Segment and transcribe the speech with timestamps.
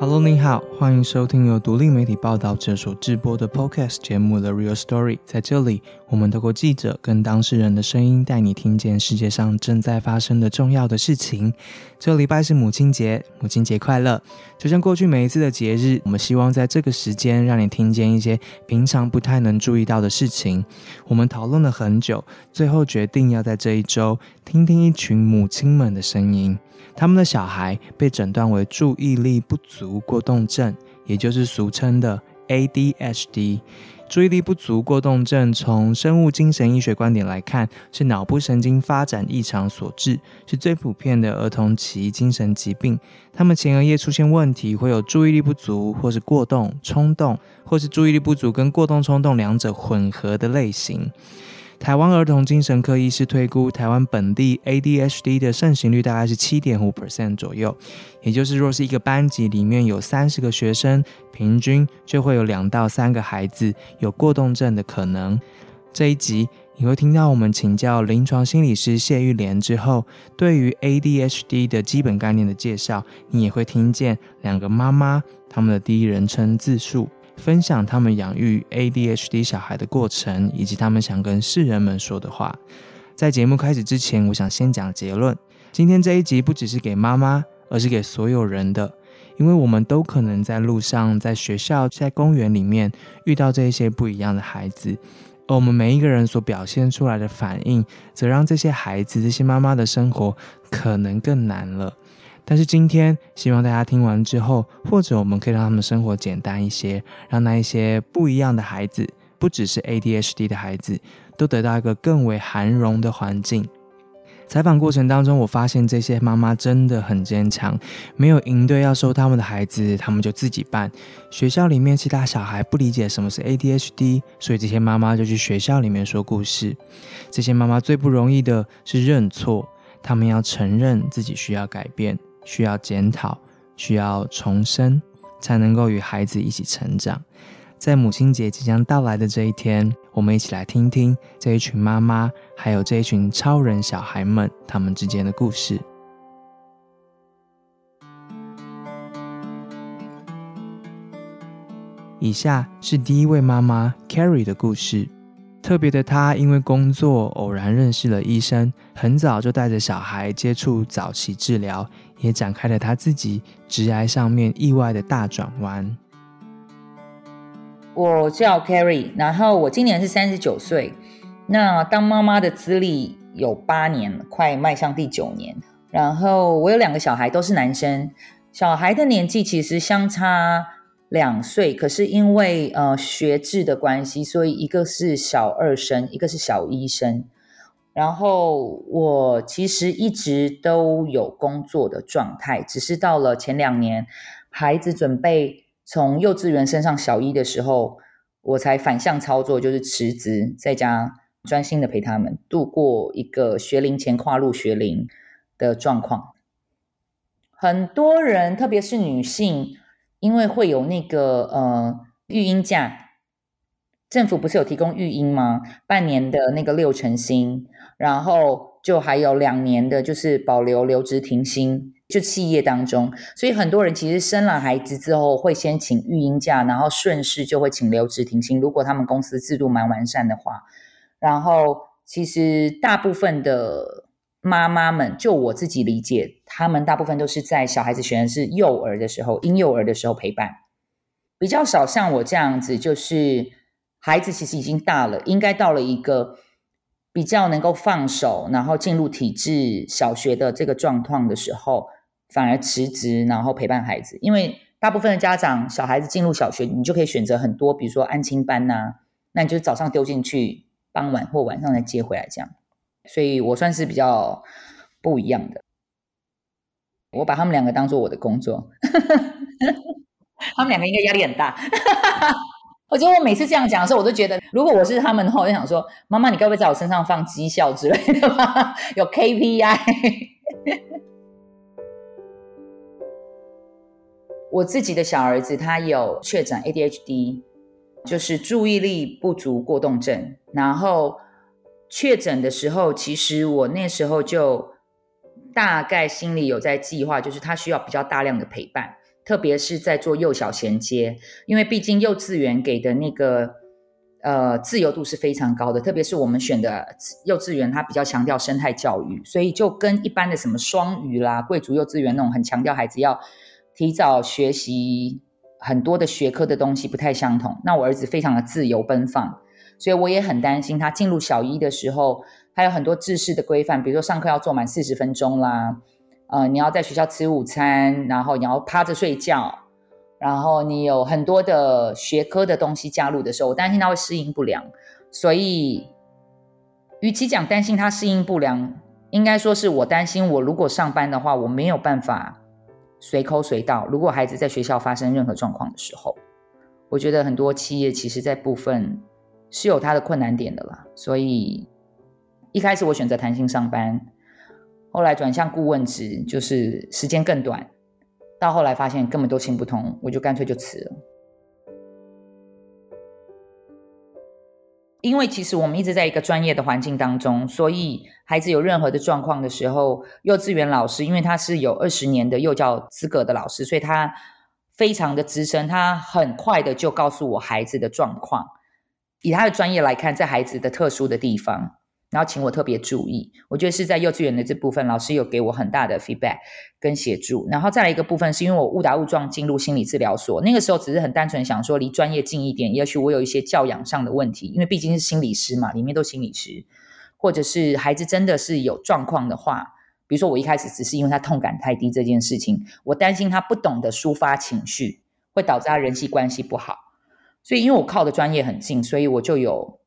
[0.00, 5.16] Hello，你好，欢迎收听由独立媒体报道者所制播的 Podcast 节目《The Real Story》。
[5.26, 11.52] 在这里，我们透过记者跟当事人的声音，带你听见世界上正在发生的重要的事情。
[11.98, 14.22] 这礼拜是母亲节，母亲节快乐！
[14.56, 20.64] 就像过去每一次的节日，我们希望在这个时间让你听见一些平常不太能注意到的事情。
[21.08, 24.18] 我们讨论了很久，最后决定要在这一周
[24.50, 26.58] 听听一群母亲们的声音。
[26.96, 30.74] 他们的小孩被诊断为注意力不足过动症，
[31.06, 33.60] 也就是俗称的 ADHD。
[34.08, 40.18] 注意力不足过动症从生物精神医学观点来看，是脑部神经发展异常所致，
[40.48, 42.98] 是最普遍的儿童期精神疾病。
[43.32, 51.08] 他们前额叶出现问题，会有注意力不足，或是过动、冲动，或是注意力不足跟过动、冲动两者混合的类型。
[51.80, 57.74] 台湾儿童精神科医师推估，台湾本地 ADHD 的盛行率大概是七点五 percent 左右，
[58.20, 65.40] 也就是若是一个班级里面有三十个学生，平均就会有两到三个孩子有过动症的可能。
[65.90, 66.46] 这一集
[66.76, 70.04] 你会听到我们请教临床心理师谢玉莲之后，
[70.36, 77.08] 对于 ADHD 的基本概念的介绍，你也会听见两个妈妈他们的第一人称自述。
[77.40, 82.54] 分享他们养育 ADHD 小孩的过程，以及他们想跟世人们说的话。
[83.16, 85.36] 在节目开始之前，我想先讲结论。
[85.72, 88.92] 今天这一集不只是给妈妈，而是给所有人的，
[89.38, 92.92] 因为我们都可能在路上、在学校、在公园里面
[93.24, 94.96] 遇到这一些不一样的孩子，
[95.46, 100.36] 而我们每一个人所表现出来的反应，则让这些孩子、这些妈妈的生活
[100.70, 101.92] 可能更难了。
[102.44, 110.98] 但是今天，希望大家听完之后，或者我们可以让他们生活简单一些，让那一些不一样的孩子，不只是 ADHD 的孩子，
[111.36, 113.66] 都得到一个更为涵容的环境。
[114.48, 117.78] 采访过程当中，我发现这些妈妈真的很坚强，
[118.16, 120.90] 没有营队要收他们的孩子，他们就自己办。
[121.30, 126.76] 学校里面其他小孩不理解什么是 ADHD，所以这些妈妈就去学校里面说故事。
[127.30, 129.68] 这些妈妈最不容易的是认错，
[130.02, 132.18] 他们要承认自己需要改变。
[132.50, 133.38] 需要检讨，
[133.76, 135.00] 需要重生，
[135.40, 137.22] 才能够与孩子一起成长。
[137.78, 145.80] 在母亲节即将到来的这一天，我们一起来听听这一群妈妈，还有这一群超人小孩们他们之间的故事。
[152.18, 155.08] 以下是第一位妈妈 Carrie 的故事。
[155.62, 161.88] 特别的，她因为工作偶然认识了医生，很早就带着小孩接触早期治疗。
[162.20, 165.96] 也展开了他自己直癌上面意外的大转弯。
[167.94, 170.94] 我叫 Carrie，然后我今年是三十九岁，
[171.46, 175.56] 那当妈妈的资历有八年，快迈向第九年。
[175.90, 178.10] 然后我有两个小孩，都是男生，
[178.52, 180.66] 小孩的年纪其实相差
[181.08, 187.24] 两岁，可是因为呃学制的关系，所以一个是小二生，一个是小一生。
[187.92, 194.06] 然后我其实一直都有工作的状态，只是到了前两年，
[194.48, 197.98] 孩子准备从幼稚园升上小一的时候，
[198.42, 205.08] 我才反向操作，就是辞职在家专心的陪他们度过一个学龄前跨入学龄
[205.58, 206.30] 的状况。
[207.50, 209.76] 很多人，特别是女性，
[210.20, 213.09] 因为会有那个呃育婴假。
[214.10, 215.60] 政府不是有提供育婴吗？
[215.86, 217.64] 半年的那个六成薪，
[217.96, 223.12] 然后就还有两年的，就是保留留职停薪，就企业当中。
[223.36, 228.60] 所以很多人其实生了孩子之后，会先请育婴假，然后顺势就会请留职停薪。
[228.60, 230.64] 如果他们公司制度蛮完善的话，
[231.20, 234.06] 然后其实大部分的
[234.40, 240.48] 妈妈们，就我自己理解，他们大部分都是在小孩子选的是幼儿的时候，婴幼儿的时候陪伴，
[241.38, 243.59] 比较少像我这样子，就是。
[244.00, 246.38] 孩子其实已经大了，应该到了一个
[247.12, 251.88] 比较能够放手，然后进入体制小学的这个状况的时候，
[252.28, 254.18] 反而辞职，然后陪伴孩子。
[254.22, 258.94] 因为大部分的家长，小孩子进入小学，你就可以选择很多，比如说安亲班呐，
[259.32, 262.50] 那你就早上丢进去，傍晚或晚上再接回来这样。
[263.04, 264.42] 所以我算是比较
[265.02, 265.62] 不一样的，
[267.12, 268.70] 我把他们两个当做我的工作，
[270.56, 271.54] 他们两个应该压力很大。
[272.90, 278.74] 我觉得我每次这样讲的时候，我都觉得，如果我是他们的话，我就想说：“妈妈，你该不会在我身上放绩效之类的吧？
[278.96, 279.78] 有 KPI。
[284.50, 287.42] 我自己的小儿子他有确诊 ADHD，
[288.04, 290.34] 就是注意力不足过动症。
[290.52, 291.20] 然后
[291.88, 294.72] 确诊的时候，其实我那时候就
[295.54, 298.96] 大概心里有在计划，就是他需要比较大量的陪伴。
[299.30, 301.16] 特别是在做幼小衔接，
[301.46, 303.48] 因为毕竟幼稚园给的那个
[304.24, 306.84] 呃自由度是非常高的，特别是我们选的
[307.26, 313.20] 幼稚园，它比较强调生态教育，所以就跟一般的什么双语啦、贵族幼稚园那种很强调孩子要
[313.76, 315.22] 提早学习
[315.60, 317.56] 很多的学科的东西不太相同。
[317.64, 319.38] 那我儿子非常的自由奔放，
[319.78, 325.76] 所以我也很担心他进入小一的时候，还有很多知识的规范，比如说上课要做满四十分钟啦。
[326.32, 329.52] 呃，你要在学校吃午餐，然后你要趴着睡觉，
[330.20, 334.62] 然后你有很多的学科的东西加入的时候，我担心他会适应不良。
[335.10, 335.88] 所以，
[337.00, 338.74] 与其讲担心他适应不良，
[339.10, 342.40] 应该说是我担心我如果上班的话，我没有办法
[343.00, 343.84] 随口随到。
[343.88, 346.16] 如果孩子在学校发生任何状况的时候，
[346.88, 349.02] 我觉得很多企业其实在部分
[349.50, 350.86] 是有它的困难点的啦。
[350.94, 351.66] 所以
[352.52, 354.00] 一开始我选择弹性上班。
[354.92, 357.70] 后来转向顾问职，就是时间更短。
[358.40, 360.90] 到后来发现根本都行不通，我就干脆就辞了。
[365.02, 374.12] 因为其实我们一直在一个专业的环境当中，所以孩子有任何的状况的时候，幼稚园老师因为他是有二十年的幼教资格的老师，所以他
[374.72, 378.46] 非常的资深，他很快的就告诉我孩子的状况。
[379.22, 381.79] 以他的专业来看，在孩子的特殊的地方。
[382.10, 386.38] 然后请我特别注意，我觉得是在幼稚园的这部分，老师有给我很大的 feedback
[386.80, 387.46] 跟协助。
[387.48, 396.64] 然后再来一个部分，是因为我误打误撞进入心理治疗所，那个时候只是很单纯想说离专业近一点，也许我有一些教养上的问题，因为毕竟是心理师嘛，里面都心理师，
[397.16, 399.74] 或者是孩子真的是有状况的话，
[400.08, 405.00] 比如说我一开始只是因为他痛感太低这件事情，我担心他不懂得抒发情绪，
[405.32, 406.76] 会导致他人际关系不好，
[407.44, 409.78] 所以因为我靠的专业很近，所以我就有。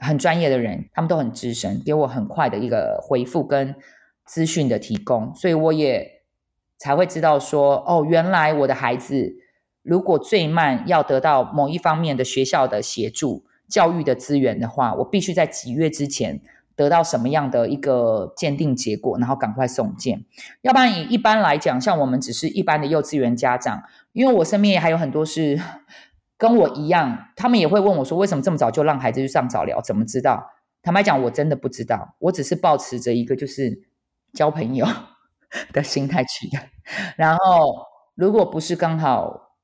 [0.00, 3.74] 很专业的人，他们都很资深，给我很快的一个回复跟
[4.24, 6.22] 资讯的提供，所以我也
[6.78, 9.34] 才会知道说，哦，原来我的孩子
[9.82, 16.40] 如果最慢要得到某一方面的学校的协助、教育的资源的话，我必须在几月之前
[16.74, 20.24] 得到什么样的一个鉴定结果，然后赶快送件。
[20.62, 23.82] 要不然以一般来讲，像我们只是一般的幼稚园家长，
[24.12, 25.60] 因为我身边也还有很多是。
[26.40, 29.78] 跟我一样，他们也会问我说：“为什么这么早就让孩子去上早疗？
[29.82, 30.50] 怎么知道？”
[30.82, 32.16] 坦白讲，我真的不知道。
[32.18, 33.82] 我只是保持着一个就是
[34.32, 34.86] 交朋友
[35.74, 36.58] 的心态去的。
[37.18, 37.84] 然后，
[38.14, 39.58] 如果不是刚好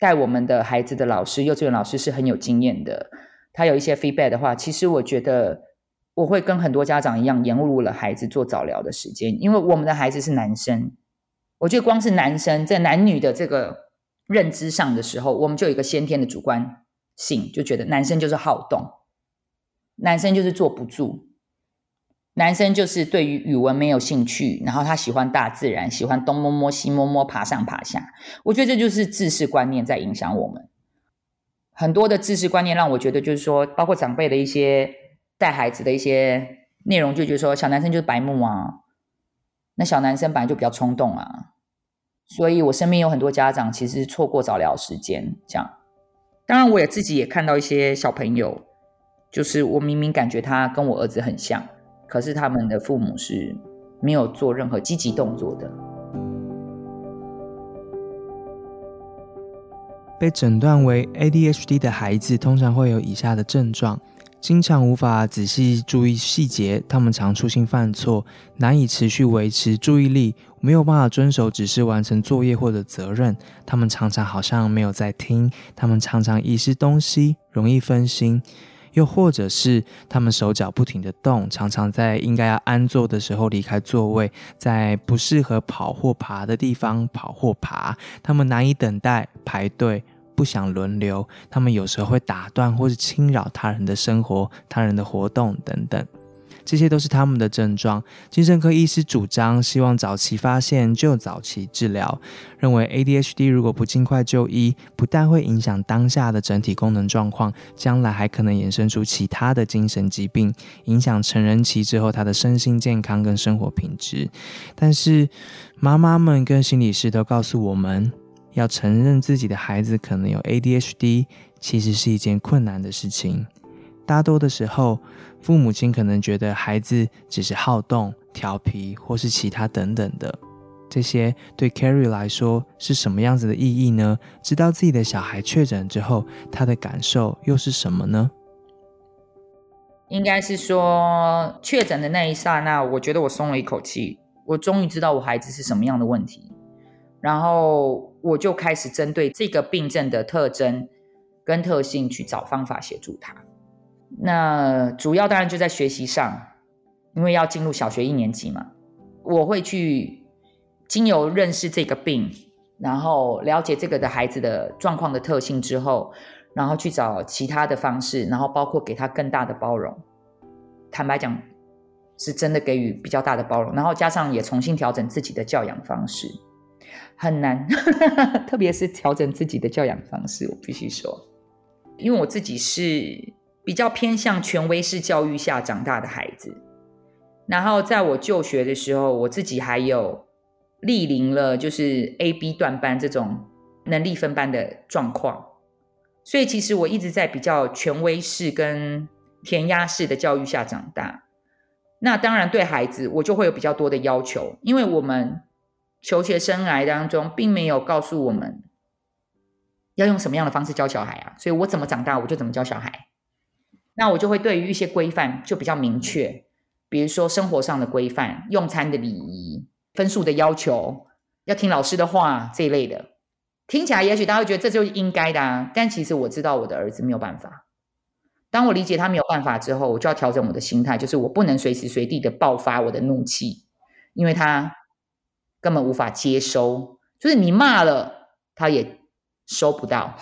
[0.00, 3.08] 带我们的孩子的老师，幼稚园老师是很有经验的，
[3.52, 5.62] 他有一些 feedback 的话，其实我觉得
[6.14, 10.90] 我会跟很多家长一样，延误了孩子做早疗的时间，因为我们的孩子是男生。
[11.58, 13.85] 我觉得光是男生在男女的这个。
[14.26, 16.84] 认知上的时候，我们就有一个先天的主观
[17.14, 18.90] 性，就觉得男生就是好动，
[19.96, 21.28] 男生就是坐不住，
[22.34, 28.12] 男生就是对于语文没有兴趣，然后他喜欢大自然，喜欢东摸摸西摸摸，爬上爬下。
[28.44, 30.68] 我觉得这就是知识观念在影响我们。
[31.72, 34.94] 很多的知识观念让我觉得，就是说，包括长辈的一些
[35.38, 38.80] 带孩子的一些内容，就觉得说，小男生就是白目啊，
[39.76, 41.52] 那小男生本来就比较冲动啊。
[42.28, 45.70] 所以，我身边有很多家长其实错过早疗时间，这样。
[46.44, 48.60] 当然，我也自己也看到一些小朋友，
[49.30, 51.62] 就是我明明感觉他跟我儿子很像，
[52.08, 53.56] 可是他们的父母是
[54.00, 55.70] 没有做任何积极动作的。
[60.18, 64.00] 被诊断为 ADHD 的孩子通常会有以下的症状。
[64.46, 68.24] 经常无法仔细注意细节，他们常粗心犯错，
[68.58, 73.36] 难以持续维持注意力，没有办法遵守指示完成作业或者责任。
[73.66, 78.40] 他们常常好像没有在听，他们常常遗失东西，容易分心，
[78.92, 87.98] 又或者是他们手脚不停的动，常常在应该要安坐的时候离开座位，在不适合跑或爬的地方跑或爬。
[88.22, 90.04] 他们难以等待排队。
[90.36, 96.06] 不想轮流，他们有时候会打断或是侵扰他人的生活、他人的活动等等，
[96.64, 98.02] 这些都是他们的症状。
[98.28, 102.20] 精神科医师主张，希望早期发现就早期治疗，
[102.58, 110.52] 认为 ADHD 如果不尽快就医，不但会影响当下的整体功能状况，将来还可能衍生出其他的精神疾病，
[110.84, 114.28] 影响成人期之后他的身心健康跟生活品质。
[114.74, 115.28] 但是
[115.78, 118.12] 妈妈们跟心理师都告诉我们。
[118.56, 121.26] 要承认自己的孩子可能有 ADHD，
[121.60, 123.46] 其实是一件困难的事情。
[124.06, 124.98] 大多的时候，
[125.42, 130.36] 父母亲可能觉得孩子只是好动、调皮，或是其他等等的。
[130.88, 134.18] 这些对 Carrie 来说是什么样子的意义呢？
[134.42, 138.30] 知道自己的小孩确诊之后，他的感受又是什么呢？
[140.08, 146.50] 应该是说，确诊的那一刹那，我觉得我松了一口气，我终于知道我孩子是什么样的问题。
[147.20, 150.88] 然后我就开始针对这个病症的特征
[151.44, 153.34] 跟特性去找方法协助他。
[154.18, 156.36] 那主要当然就在学习上，
[157.14, 158.72] 因为要进入小学一年级嘛，
[159.22, 160.24] 我会去
[160.88, 162.28] 经由认识这个病，
[162.78, 166.12] 然后了解这个的孩子的状况的特性之后，
[166.52, 169.96] 然后去找其他的方式，然后包括给他更大的包容。
[170.90, 171.40] 坦白讲，
[172.18, 176.26] 是真的给予比较大的包容，然后加上也重新调整自己的教养方式，
[177.16, 177.66] 很难，
[178.46, 181.18] 特别是调整自己的教养方式，我必须说，
[181.98, 183.34] 因为我自己是。
[183.66, 186.56] 比较偏向权威式教育下长大的孩子，
[187.48, 190.24] 然后在我就学的时候，我自己还有
[190.82, 193.44] 莅临了就是 A、B 段班这种
[193.86, 195.44] 能力分班的状况，
[196.22, 199.08] 所以其实我一直在比较权威式跟
[199.42, 201.24] 填鸭式的教育下长大。
[201.98, 205.40] 那当然对孩子，我就会有比较多的要求，因为我们
[206.06, 208.62] 求学生涯当中并没有告诉我们
[209.96, 213.08] 要用什么样的方式教小孩啊，所以我怎么长大，我就怎么教小孩。
[213.94, 216.44] 那我就会对于一些规范就比较明确，
[216.88, 221.08] 比如说生活上的规范、用餐的礼仪、分数的要求、
[221.46, 223.06] 要听老师的话这一类的，
[223.66, 225.72] 听起来也许大家会觉得这就是应该的啊。
[225.74, 227.66] 但其实我知道我的儿子没有办法。
[228.48, 233.64] 当我理解他没有办法之后，我就要调整我的心态，就是我不能随时随地的爆发我的怒气，
[234.14, 234.72] 因为他
[235.66, 239.00] 根本无法接收，就是你骂了他也
[239.46, 240.16] 收不到。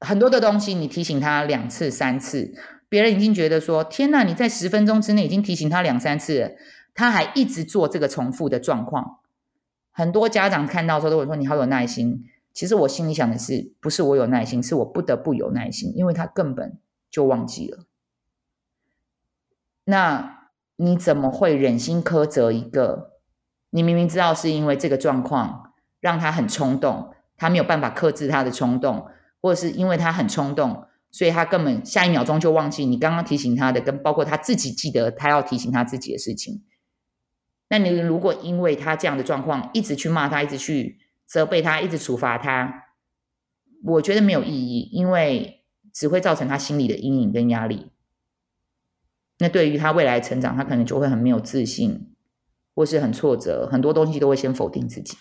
[0.00, 2.52] 很多的东西，你提醒他两次、三次，
[2.88, 6.50] 别人已经觉得说：“天哪！”你在十分钟之内已经提醒他两三次了，
[6.92, 9.20] 他还一直做这个重复的状况。
[9.92, 17.84] 很多家长看到之后都会说：“你好有耐心。”其实我心里想的是，不是我有耐心，是我不得不有耐心，因为他根本就忘记了。
[19.84, 23.15] 那你怎么会忍心苛责一个？
[23.76, 29.06] 你明明知道是因为这个状况让他很冲动，他没有办法克制他的冲动。
[29.42, 36.64] 或者是因为他很冲动，所以他根本下一秒钟就忘记你刚刚提醒他的，跟包括他自己记得他要提醒他自己的事情。
[37.68, 42.86] 那你如果因为他这样的状况，一直去骂他，一直去责备他，一直处罚他，
[43.84, 47.92] 我觉得没有意义，因为只会造成他心里的阴影跟压力。
[49.38, 52.15] 那对于他未来成长，他可能就会很没有自信，
[52.76, 55.16] 或是很挫折，很多东西都会先否定自己。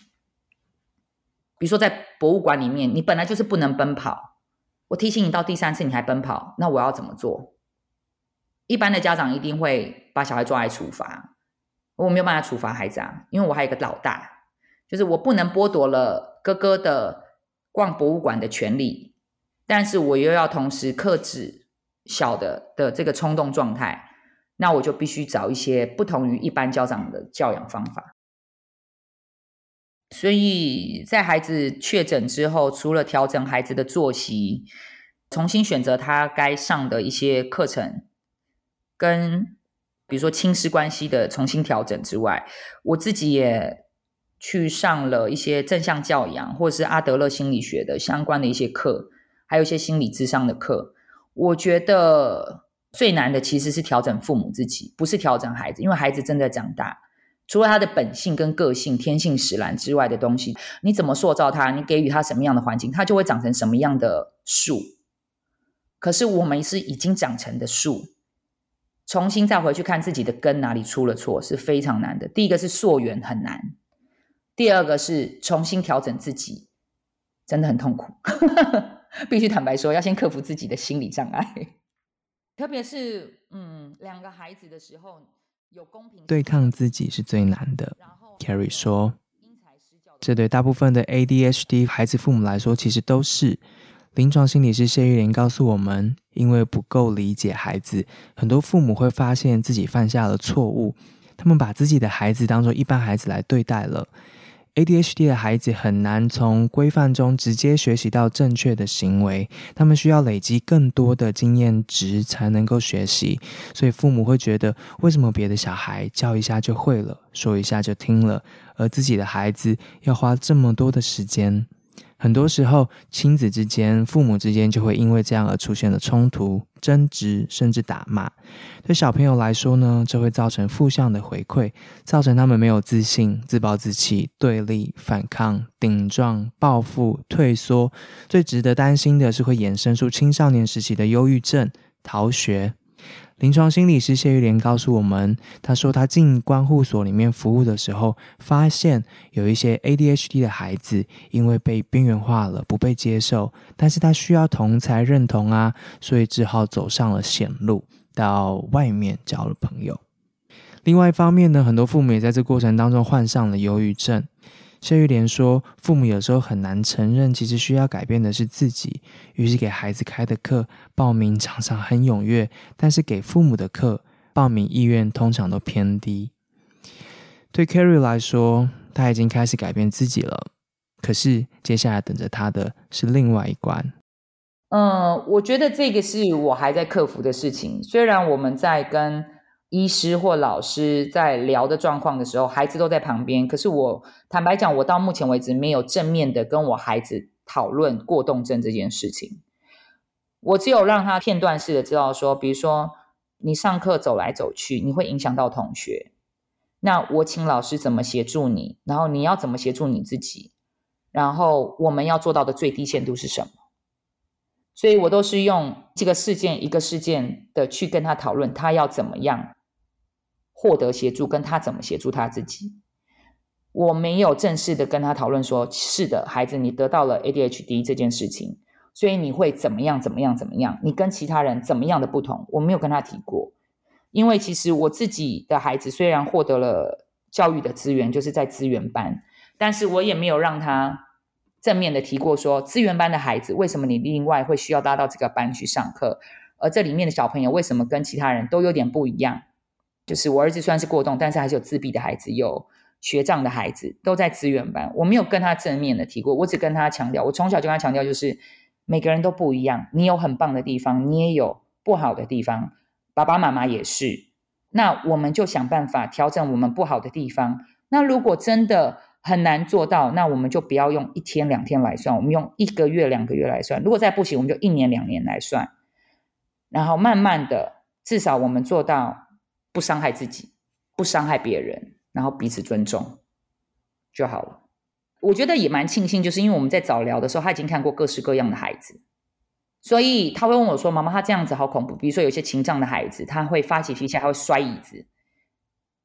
[1.57, 4.41] 比如说，在博物馆里面，你本来就是不能奔跑。
[4.89, 7.55] 我提醒你到第三次你还奔跑，那我要怎么做？
[8.67, 11.37] 一般的家长一定会把小孩抓来处罚。
[11.95, 14.43] 我没有办法处罚孩子啊，因为我还有个老大，
[14.89, 17.23] 就是我不能剥夺了哥哥的
[17.71, 19.15] 逛博物馆的权利，
[19.65, 21.67] 但是我又要同时克制
[22.03, 24.11] 小的的这个冲动状态，
[24.57, 28.15] 那我就必须找一些不同于一般家长的教养方法。
[30.11, 34.63] 所以在孩子确诊之后，除了调整孩子的作息，
[35.29, 38.05] 重新选择他该上的一些课程，
[38.95, 39.57] 跟
[40.07, 42.45] 比如说亲师关系的重新调整之外，
[42.83, 43.85] 我自己也
[44.39, 49.09] 去上了一些正向教养或者是阿德勒心理学的相关的一些课，
[49.47, 50.93] 还有一些心理智商的课。
[51.33, 52.64] 我觉得
[52.95, 56.99] 最难的其实是调整父母自己，不是调整孩子，因为孩子正在长大。
[57.47, 61.69] 除了他的本性跟个性、天性使然之外的东西，你怎么塑造他？
[61.71, 64.81] 你给予他什么样的环境，他就会长成什么样的树。
[65.99, 68.05] 可是我们是已经长成的树，
[69.05, 72.27] 重新再回去看自己的根哪里出了错，是非常难的。
[72.27, 73.75] 第一个是溯源很难，
[74.55, 76.67] 第二个是重新调整自己，
[77.45, 78.13] 真的很痛苦。
[79.29, 81.75] 必须坦白说，要先克服自己的心理障碍，
[82.55, 85.21] 特别是嗯，两个孩子的时候。
[85.71, 87.97] 有公平对抗自己是最难的
[88.39, 89.13] ，Carrie 说。
[90.21, 93.59] 这对大部分的 ADHD 孩子父母来说，其实都是。
[94.13, 98.07] 临床心理师谢玉莲告诉我们，因为不够理解孩子，
[98.37, 100.95] 很多父母会发现自己犯下了错误，
[101.35, 104.07] 他们把自己的孩子当做一般孩子来对待了。
[104.75, 113.39] ADHD 的孩子很难从规范中直接学习到正确的行为，他们需要累积更多的经验值才能够学习。
[113.73, 118.43] 所以父母会觉得，为什么别的小孩教一下就会了，说一下就听了，
[118.75, 121.65] 而自己的孩子要花这么多的时间？
[122.17, 128.29] 很多时候，亲子之间、父母之间就会因为这样而出现了冲突、争执，甚至打骂。
[128.83, 131.71] 对小朋友来说呢，这会造成负向的回馈，
[132.03, 137.91] 造成他们没有自信、自暴自弃、对立、反抗、顶撞、报复、退缩。
[138.29, 141.71] 最值得担心的是，会衍生出青少年时期的忧郁症、
[142.03, 142.75] 逃学。
[143.37, 159.99] 临床心理师谢玉莲告诉我们，他说他进关护所里面服务的时候，发现有一些 ADHD 的孩子因为被边缘化了，不被接受，但是他需要同才认同啊，所以只好走上了险路，到外面交了朋友。
[160.85, 164.23] 另外一方面呢，很多父母也在这过程当中患上了忧郁症。
[164.81, 169.01] 谢玉莲说：“父母有时候很难承认，其实需要改变的是自己。
[169.33, 174.03] 于是给孩子开的课报名常常很踊跃，但是给父母的课
[174.33, 176.29] 报名意愿通常都偏低。
[177.51, 180.47] 对 Carrie 来说，他已经开始改变自己了。
[181.01, 183.93] 可是接下来等着他的是另外一关。
[184.69, 187.81] 嗯，我觉得这个是我还在克服的事情。
[187.81, 189.25] 虽然我们在跟……
[189.69, 193.47] 医师或老师在聊的状况的时候，孩子都在旁边。
[193.47, 199.41] 可是我坦白讲，我到目前为止没有正面的跟我孩子讨论过动症这件事情。
[200.39, 202.91] 我只有让他片段式的知道说，比如说
[203.39, 206.11] 你上课走来走去，你会影响到同学。
[206.81, 210.51] 那我请老师怎么协助你，然后你要怎么协助你自己，
[211.11, 213.47] 然后我们要做到的最低限度是什么？
[214.75, 219.53] 所以我都是用这个事件一个事件的去跟他讨论，他要怎么样。
[220.57, 222.79] 获得协助，跟他怎么协助他自己，
[223.73, 228.57] 我没有正式的跟他讨论说，是的，孩子，你得到了 ADHD 这件事情，
[228.93, 230.79] 所以你会怎么样怎么样怎么样？
[230.81, 232.47] 你跟其他人怎么样的不同？
[232.51, 233.51] 我没有跟他提过，
[234.11, 239.21] 因为其实我自己的孩子虽然获得了教育的资源，就是在资源班，
[239.57, 241.04] 但是我也没有让他
[241.65, 246.19] 正面的提过说，资源班的孩子为什么你另外会需要搭到这个班去上课，
[246.59, 249.41] 而这里面的小朋友为什么跟其他人都有点不一样？
[250.05, 252.67] 就是我儿子虽然是过动，但是还是有自闭的孩子，有
[253.01, 254.91] 学障的孩子，都在资源班。
[254.93, 258.37] 我没有跟他正面的提过，我只跟他强调，我从小就跟他强调，就是
[258.85, 262.73] 每个人都不一样，你有很棒的地方，你也有不好的地方，
[263.15, 264.27] 爸爸妈妈也是。
[264.69, 267.61] 那我们就想办法调整我们不好的地方。
[267.89, 273.83] 那如果真的很难做到，那我们就不要用一天两天来算，我们用一个月两个月来算。
[273.83, 275.69] 如果再不行，我们就一年两年来算，
[276.69, 279.23] 然后慢慢的，至少我们做到。
[279.75, 280.53] 不伤害自己，
[280.95, 283.19] 不伤害别人，然后彼此尊重
[284.13, 284.61] 就好了。
[285.19, 289.01] 我觉得也蛮庆幸，就是因为我们在早聊的时候，他已经看过各式各样的孩子，
[289.81, 295.05] 所以他会问我说：“妈妈，他这样子好恐怖。”比如说有些情障的孩子，他会发起脾气，他会摔椅子，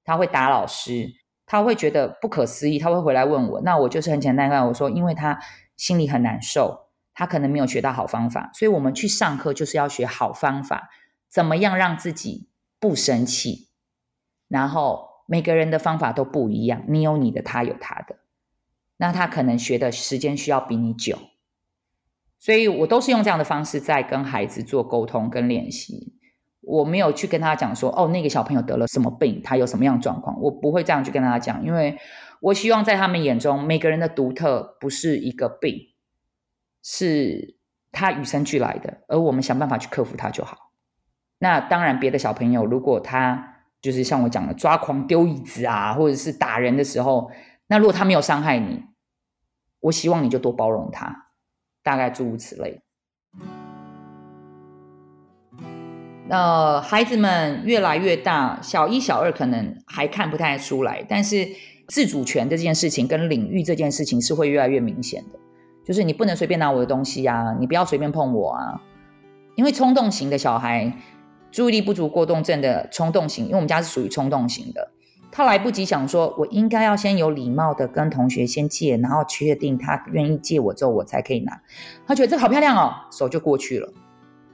[0.02, 1.12] 他会打老师，
[1.50, 3.60] 他会觉得不可思议，他会回来问我。
[3.62, 5.40] 那我就是很简单跟我说：“因为他
[5.76, 10.88] 心里很难受，他可能没有学到好方法，所以我们去上课就是要学好方法，
[11.28, 12.46] 怎么样让自己。”
[12.80, 13.68] 不生气，
[14.48, 18.20] 然后每个人的方法都不一样，你有你的，他有他的，
[18.96, 21.18] 那他可能学的时间需要比你久，
[22.38, 26.18] 所以我都是用这样的方式在跟孩子做沟通跟练习。
[26.62, 31.98] 我没有去跟他讲说，哦，那个小朋友得了什么病，他有什么样的状况，我不会这样去跟他讲，因为
[32.40, 35.78] 我希望在他们眼中，每个人的独特不是一个病，
[36.82, 37.56] 是
[37.90, 40.72] 他与生俱来的，而我们想办法去克服它就好。
[41.38, 47.30] 那当然，别的小朋友如果他就是像我讲的抓狂丢椅子啊，或者是打人的时候，
[47.66, 48.84] 那如果他没有伤害你，
[49.80, 51.30] 我希望你就多包容他，
[51.82, 52.82] 大概诸如此类。
[56.30, 61.46] 呃孩子们越来越大，小一、小二可能还看不太出来，但是
[61.88, 65.38] 自主权这件事情跟领域这件事情是会越来越明显的，
[65.84, 68.80] 就是你不能随便拿我的东西啊，你不要随便碰我啊，
[69.56, 70.96] 因为冲动型的小孩。
[71.52, 74.92] 注意力不足过动症的冲动型，因为我们家是属于冲动型的，
[75.32, 81.60] 他来不及想说，我应该要先有礼貌的跟同学先借，然后确定他愿意借我之后，我才可以拿。
[82.06, 83.92] 他觉得这好漂亮哦，手就过去了。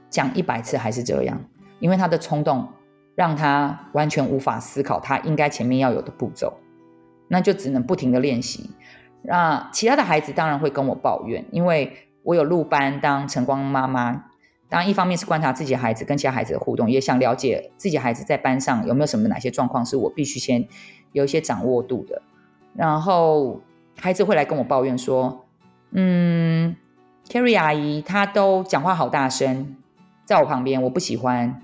[0.09, 1.39] 讲一百次还是这样，
[1.79, 2.67] 因为他的冲动
[3.15, 6.53] 让他完全无法思考他应该前面要有的步骤，
[7.27, 8.69] 那就只能不停的练习。
[9.23, 11.91] 那其他的孩子当然会跟我抱怨，因为
[12.23, 14.25] 我有入班当晨光妈妈。
[14.69, 20.67] 当然，一方面是观察自己的孩子跟其他孩子的互动，也想了解自己孩子在班上有没有什么哪些状况是我必须先
[21.13, 22.21] 有一些掌握度的。
[22.75, 23.61] 然后
[23.97, 25.45] 孩子会来跟我抱怨说
[25.91, 26.75] ：“嗯
[27.29, 29.77] ，Carrie 阿姨她都讲话好大声，
[30.25, 31.61] 在我旁边我不喜欢，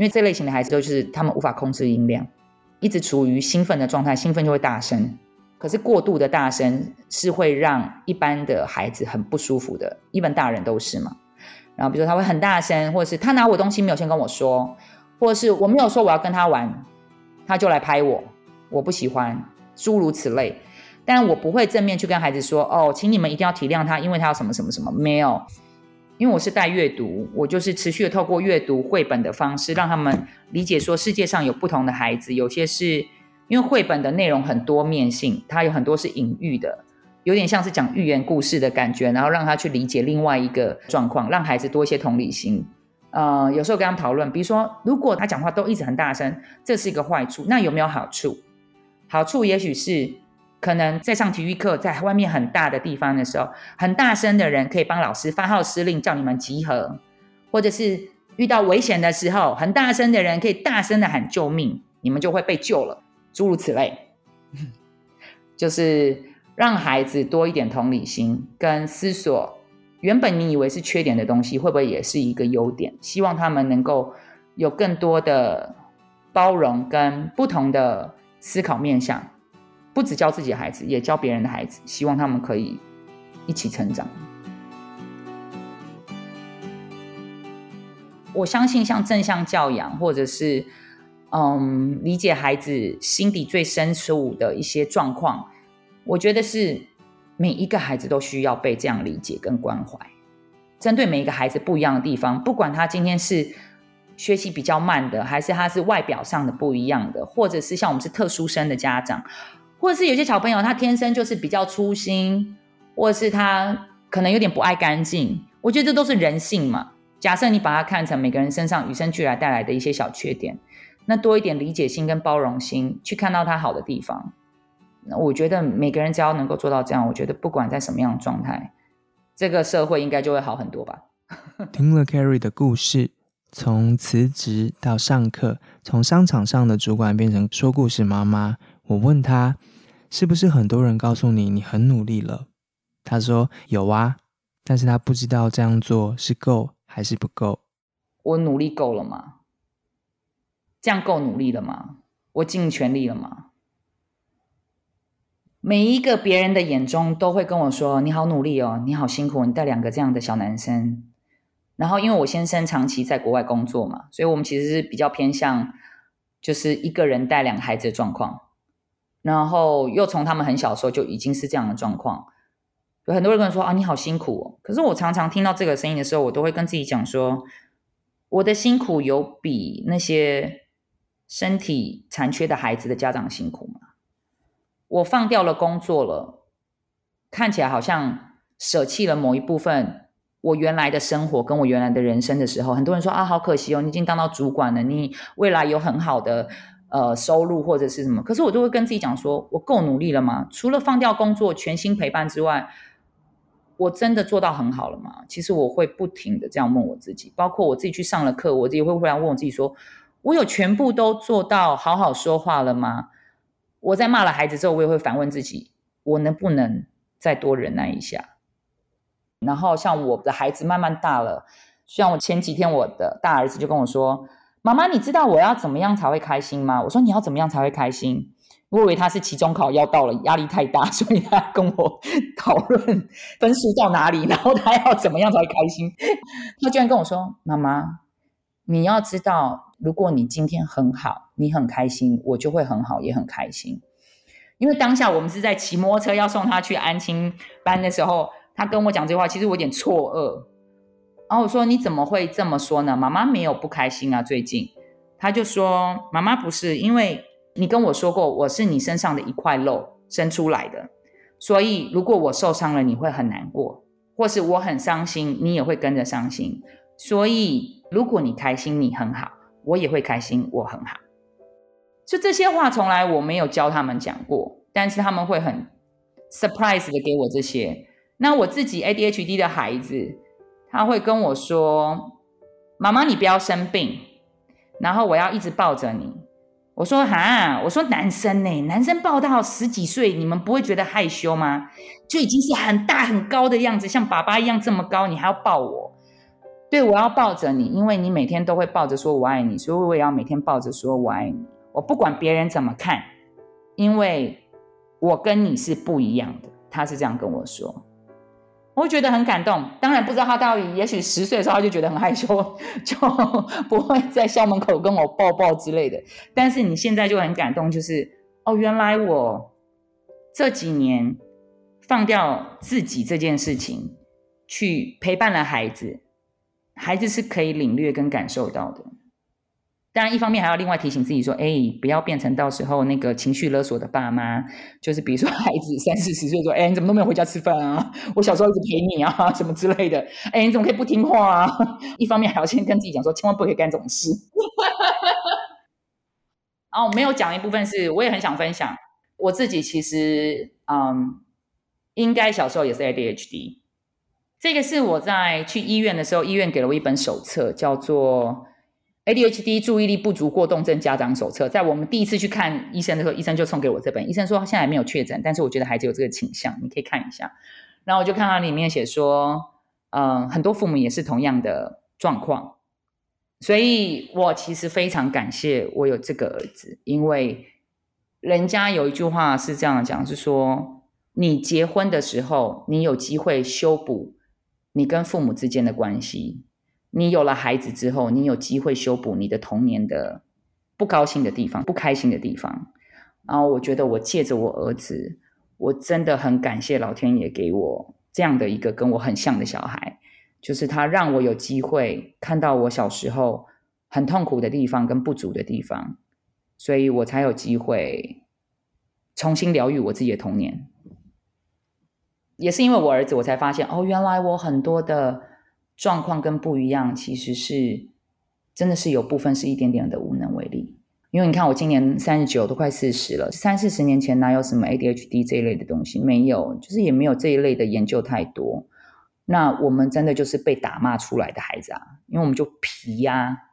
[0.00, 2.26] 因为这类型的孩子都是他们无法控制音量，
[2.80, 5.18] 一直处于兴奋的状态，兴奋就会大声。
[5.58, 11.14] 可是过度的大声是会让一般的孩子很不舒服的，一般大人都是嘛。”
[11.76, 14.74] 然后，比如说他会很大声，或者是他拿我东西没有先跟我说，
[15.18, 16.82] 或者是我没有说我要跟他玩，
[17.46, 18.24] 他就来拍我，
[18.70, 19.44] 我不喜欢，
[19.76, 20.62] 诸如此类。
[21.04, 25.42] 但我不会正面去跟孩子说：“哦，请你们一定要体谅他，因为他有什么什么什么。”没有，
[26.20, 33.02] 因为我是带阅读，我就是持续的透过阅读绘本的方式，让他们理解说世界上有不同的孩子，有些是
[33.48, 36.84] 因为绘本的内容很多面性，它有很多是隐喻的，
[37.24, 42.66] 有点像是讲寓言故事的感觉，然后让他去理解另外一个状况，让孩子多一些同理心。
[43.12, 47.46] 呃，有时候跟他们讨论，比如说，如果他讲话都一直很大声，这是一个坏处。
[47.48, 48.36] 那有没有好处？
[49.08, 50.10] 好处也许是，
[50.60, 56.98] 可能在上体育课，在外面很大的地方的时候，很大声的人可以帮老师发号施令，叫你们集合；
[57.50, 57.98] 或者是
[58.36, 63.02] 遇到危险的时候，很大声的人可以大声的喊救命，你们就会被救了。
[63.32, 63.96] 诸如此类，
[65.56, 66.22] 就是
[66.56, 69.58] 让孩子多一点同理心跟思索。
[70.00, 72.92] 原本你以为是缺点的东西，会不会也是一个优点？
[73.00, 74.14] 希望他们能够
[74.56, 75.74] 有更多的
[76.32, 79.22] 包容跟不同的思考面向，
[79.92, 81.80] 不只教自己的孩子，也教别人的孩子。
[81.84, 82.78] 希望他们可以
[83.46, 84.06] 一起成长。
[88.32, 90.64] 我相信，像正向教养，或者是
[91.30, 95.46] 嗯，理解孩子心底最深处的一些状况，
[96.04, 96.88] 我觉得是。
[97.36, 99.98] 每一个孩子都需要被这样理解跟关怀。
[100.78, 103.54] 针对每一个孩子不一样的地方，不管他今天是
[104.14, 109.24] 学习比较慢的，还是他是外表上的不一样的，或者是像我们是特殊生的家长，
[109.80, 112.56] 或者是有些小朋友他天生就是比较粗心，
[112.94, 115.42] 或者是他可能有点不爱干净。
[115.62, 116.92] 我觉得这都是人性嘛。
[117.18, 120.58] 假设你把它看成每个人身上与生俱来带来的一些小缺点，
[121.06, 124.32] 那多一点理解心跟包容心，去看到他好的地方。
[125.04, 128.72] 那我觉得每个人只要能够做到这样，我觉得不管在什么样的状态，
[129.36, 131.04] 这个社会应该就会好很多吧。
[131.72, 133.10] 听了 Carrie 的故事，
[133.52, 138.56] 从辞职到上课，从商场上的主管变成说故事妈妈。
[138.90, 139.56] 我问他，
[140.10, 142.48] 是不是很多人告诉你你很努力了？
[143.04, 144.16] 他说有啊，
[144.64, 147.60] 但是他不知道这样做是够还是不够。
[148.24, 149.34] 我努力够了吗？
[150.80, 151.98] 这样够努力了吗？
[152.32, 153.50] 我尽全力了吗？
[155.60, 161.08] 每一个别人的眼中都会跟我说：“你好努力哦，你好辛苦，你带两个这样的小男生。”
[161.76, 165.72] 然后，因为我先生长期在国外工作嘛，所以我们其实是比较偏向
[166.40, 168.40] 就是一个人带两个孩子的状况。
[169.22, 172.26] 然后又从他们很小的时候就已经是这样的状况，
[173.06, 177.44] 有很多人跟我说：“啊，你好辛苦哦。”可是我常常听到这个声音的时候，我都会跟自己讲说
[178.30, 180.68] ：“我的辛苦有比那些
[181.28, 183.80] 身体残缺的孩子的家长辛苦吗？”
[184.88, 186.46] 我放掉了工作了，
[187.30, 190.06] 看起来好像舍弃了某一部分
[190.40, 196.48] 我原来的生活跟我原来的人生的时候，很多人说啊，好可惜哦，你已经当到主管了，你未来有很好的
[196.90, 198.22] 呃收入或者是什么。
[198.22, 200.46] 可是我就会跟自己讲说，我够努力了吗？
[200.50, 202.68] 除了放掉工作全心陪伴之外，
[203.76, 205.24] 我真的做到很好了吗？
[205.26, 209.74] 其实我会不停的这样问我自己，包括我自己去上了课，我自己会忽然问我自己说，
[210.22, 213.08] 我有全部都做到好好说话了吗？
[213.80, 215.70] 我在骂了孩子之后，我也会反问自己：
[216.02, 216.84] 我能不能
[217.18, 218.36] 再多忍耐一下？
[219.38, 221.46] 然后像我的孩子慢慢大了，
[221.86, 224.28] 像我前几天我的大儿子就跟我说
[224.62, 228.32] ：“妈妈，你知道我要怎么样才会开心吗？”我说：“你要怎么样才会开心？”
[228.70, 232.00] 我以为他是期中考要到了，压力太大， 所以他跟我
[232.36, 233.08] 讨论
[233.40, 235.92] 分数到哪里，然后他要怎么样才会开心。
[236.62, 238.00] 他居然跟我说：“妈妈，
[238.66, 243.80] 你要知道。”如果你今天很好，你很开心，我就会很好，也很开心。
[244.58, 247.32] 因为当下我们是在骑摩托车要送他去安亲
[247.64, 250.49] 班的时候，他跟我讲这话，其实我有点错愕。
[251.30, 254.68] 然后我说：“你怎么会这么说呢？”妈妈没有不开心啊，最近
[255.16, 260.90] 他就说：“妈妈不是，因为你跟我说过，我是你身上的一块肉生出来的，
[261.38, 263.84] 所以如果我受伤了，你会很难过，
[264.16, 266.60] 或是我很伤心，你也会跟着伤心。
[266.98, 269.30] 所以如果你开心，你很好。”
[269.62, 270.96] 我也会开心，我很好。
[272.08, 275.66] 就这些话，从来我没有教他们讲过，但是他们会很
[276.32, 277.86] surprise 的给我这些。
[278.16, 280.18] 那我自己 ADHD 的孩子，
[280.70, 282.12] 他会跟我说
[282.78, 283.98] ：“妈妈，你不要生病。”
[284.80, 286.12] 然后我要一直抱着你。
[286.74, 291.68] 我说：“哈，我说男生呢，男生抱到十几岁，你们不会觉得害羞吗？
[292.08, 295.92] 就已经是很大很高的样子，像爸爸一样这么高，你还要抱我？”
[296.70, 301.44] 对，我要抱着你，因为你每天都会抱着说“我爱你”，所以我也要每天抱着说“我爱你”。
[301.74, 303.02] 我不管别人怎么看，
[303.76, 304.38] 因为
[305.00, 306.48] 我跟你是不一样的。
[306.70, 307.74] 他是这样跟我说，
[308.80, 309.62] 我会觉得很感动。
[309.78, 312.26] 当然不知道他到底，也许十岁的时候他就觉得很害羞，
[312.82, 312.96] 就
[313.68, 316.02] 不会在校门口跟我抱抱之类的。
[316.34, 318.10] 但是你现在就很感动，就是
[318.46, 319.54] 哦，原来我
[320.34, 321.14] 这几年
[321.86, 323.94] 放掉自己这件事情，
[324.48, 326.00] 去陪伴了孩子。
[326.74, 328.82] 孩子是可以领略跟感受到的。
[329.92, 331.48] 当然，一方面还要另外提醒自己说：“哎，
[331.80, 334.40] 不要变成到时候那个情绪勒索的爸妈。”
[334.80, 337.90] 就是比如说，孩子三四十岁说：“哎，你怎么都没有回家吃饭啊？
[338.14, 339.98] 我小时候一直陪你啊， 什么之类的。”
[340.32, 341.58] 哎，你怎么可以不听话啊？
[341.98, 344.10] 一方面还要先跟自己讲说：“千万不可以干这种事。
[346.72, 348.72] ”然后没有讲一部分是，我也很想分享
[349.16, 349.60] 我自己。
[349.60, 351.20] 其实，嗯，
[351.94, 353.58] 应该小时候也是 ADHD。
[354.38, 358.46] 这个是我在去医院的时候，医院给了我一本手册，叫做。
[359.10, 364.08] ADHD 注意力不足过动症家长手册，在我们第一次去看医生的时候，医生就送给我这本。
[364.08, 367.32] 医生说现在还没有确诊，但是我觉得孩子有这个倾向，你可以看一下。
[367.82, 369.52] 然后我就看到里面写说，
[369.90, 372.54] 嗯，很多父母也是同样的状况，
[373.40, 377.46] 所以我其实非常感谢我有这个儿子，因为
[378.20, 384.14] 人家有一句话是这样讲，是说你结婚的时候，你有机会修补
[384.74, 386.44] 你跟父母之间的关系。
[386.90, 390.22] 你有了孩子之后，你有机会修补你的童年的
[390.76, 392.66] 不高兴的地方、不开心的地方。
[393.28, 395.18] 然后我觉得，我借着我儿子，
[395.56, 400.00] 我真的很感谢老天爷给我这样的一个跟我很像的小孩，
[400.40, 403.46] 就是他让我有机会看到我小时候
[403.88, 405.96] 很痛苦的地方跟不足的地方，
[406.58, 408.24] 所以我才有机会
[409.14, 410.66] 重新疗愈我自己的童年。
[412.36, 415.29] 也是因为我儿子，我才发现哦，原来我很多的。
[415.80, 417.86] 状况跟不一样，其实是
[418.54, 420.76] 真的是有部分是一点点的无能为力。
[421.10, 423.32] 因为你看，我今年三十九，都快四十了。
[423.32, 425.98] 三四十年前哪有什么 ADHD 这一类的东西？
[425.98, 428.66] 没有，就是也没有这一类的研究太多。
[429.24, 431.80] 那我们真的就是被打骂出来的孩子啊！
[432.08, 433.44] 因为我们就皮呀，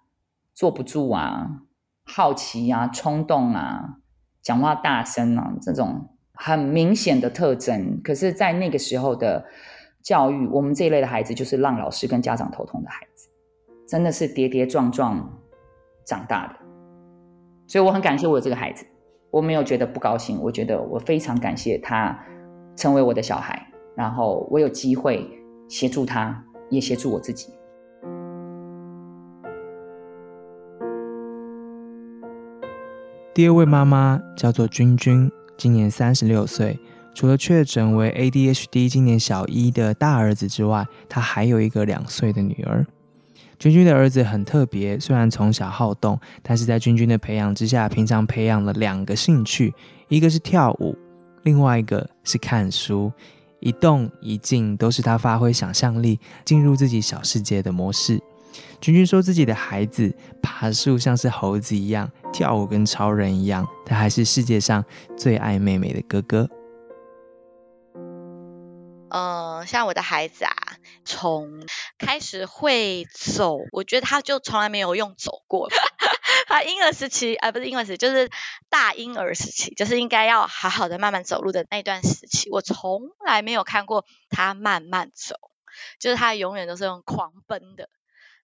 [0.53, 1.61] 坐不住啊，
[2.03, 3.99] 好奇啊，冲动啊，
[4.41, 8.01] 讲话大声啊，这种很明显的特征。
[8.03, 9.45] 可是，在那个时候的。
[10.07, 13.27] 教育我们这一类的孩子，就是让老师跟家长头痛的孩子，
[13.85, 15.37] 真的是跌跌撞撞
[16.05, 16.55] 长大的。
[17.67, 18.85] 所以我很感谢我这个孩子，
[19.29, 22.17] 我没有觉得不高兴，我觉得我非常感谢他
[22.77, 23.67] 成为我的小孩，
[23.97, 25.29] 然后我有机会
[25.67, 27.49] 协助他，也协助我自己。
[33.33, 36.79] 第二位妈妈叫做君君，今年三十六岁。
[37.17, 42.85] 除了确诊为 ADHD 今年小一的大儿子之外，他还有一个两岁的女儿。
[43.57, 49.73] 君君的儿子很特别，虽然从小好动，但是在君君的培养之下，平常培养了两个兴趣，
[50.09, 50.95] 一个是跳舞，
[51.41, 53.11] 另外一个是看书。
[53.61, 58.21] 一动一静都是他发挥想象力、进入自己小世界的模式。
[58.79, 64.85] 君君说自己的孩子爬树像是猴子一样，跳舞跟超人一样，他还是世界上
[65.17, 66.47] 最爱妹妹的哥哥。
[69.09, 70.53] 嗯，像我的孩子啊，
[71.05, 71.65] 从
[71.97, 75.69] 开始会走，我觉得他就从来没有用走过。
[76.47, 78.29] 他婴儿时期，啊，不是婴儿时期，就是
[78.69, 85.35] 大婴儿时期，就是应该要好好的慢慢走路的那段时期，我从来没有看过他慢慢走，
[85.99, 87.89] 就是他永远都是用狂奔的。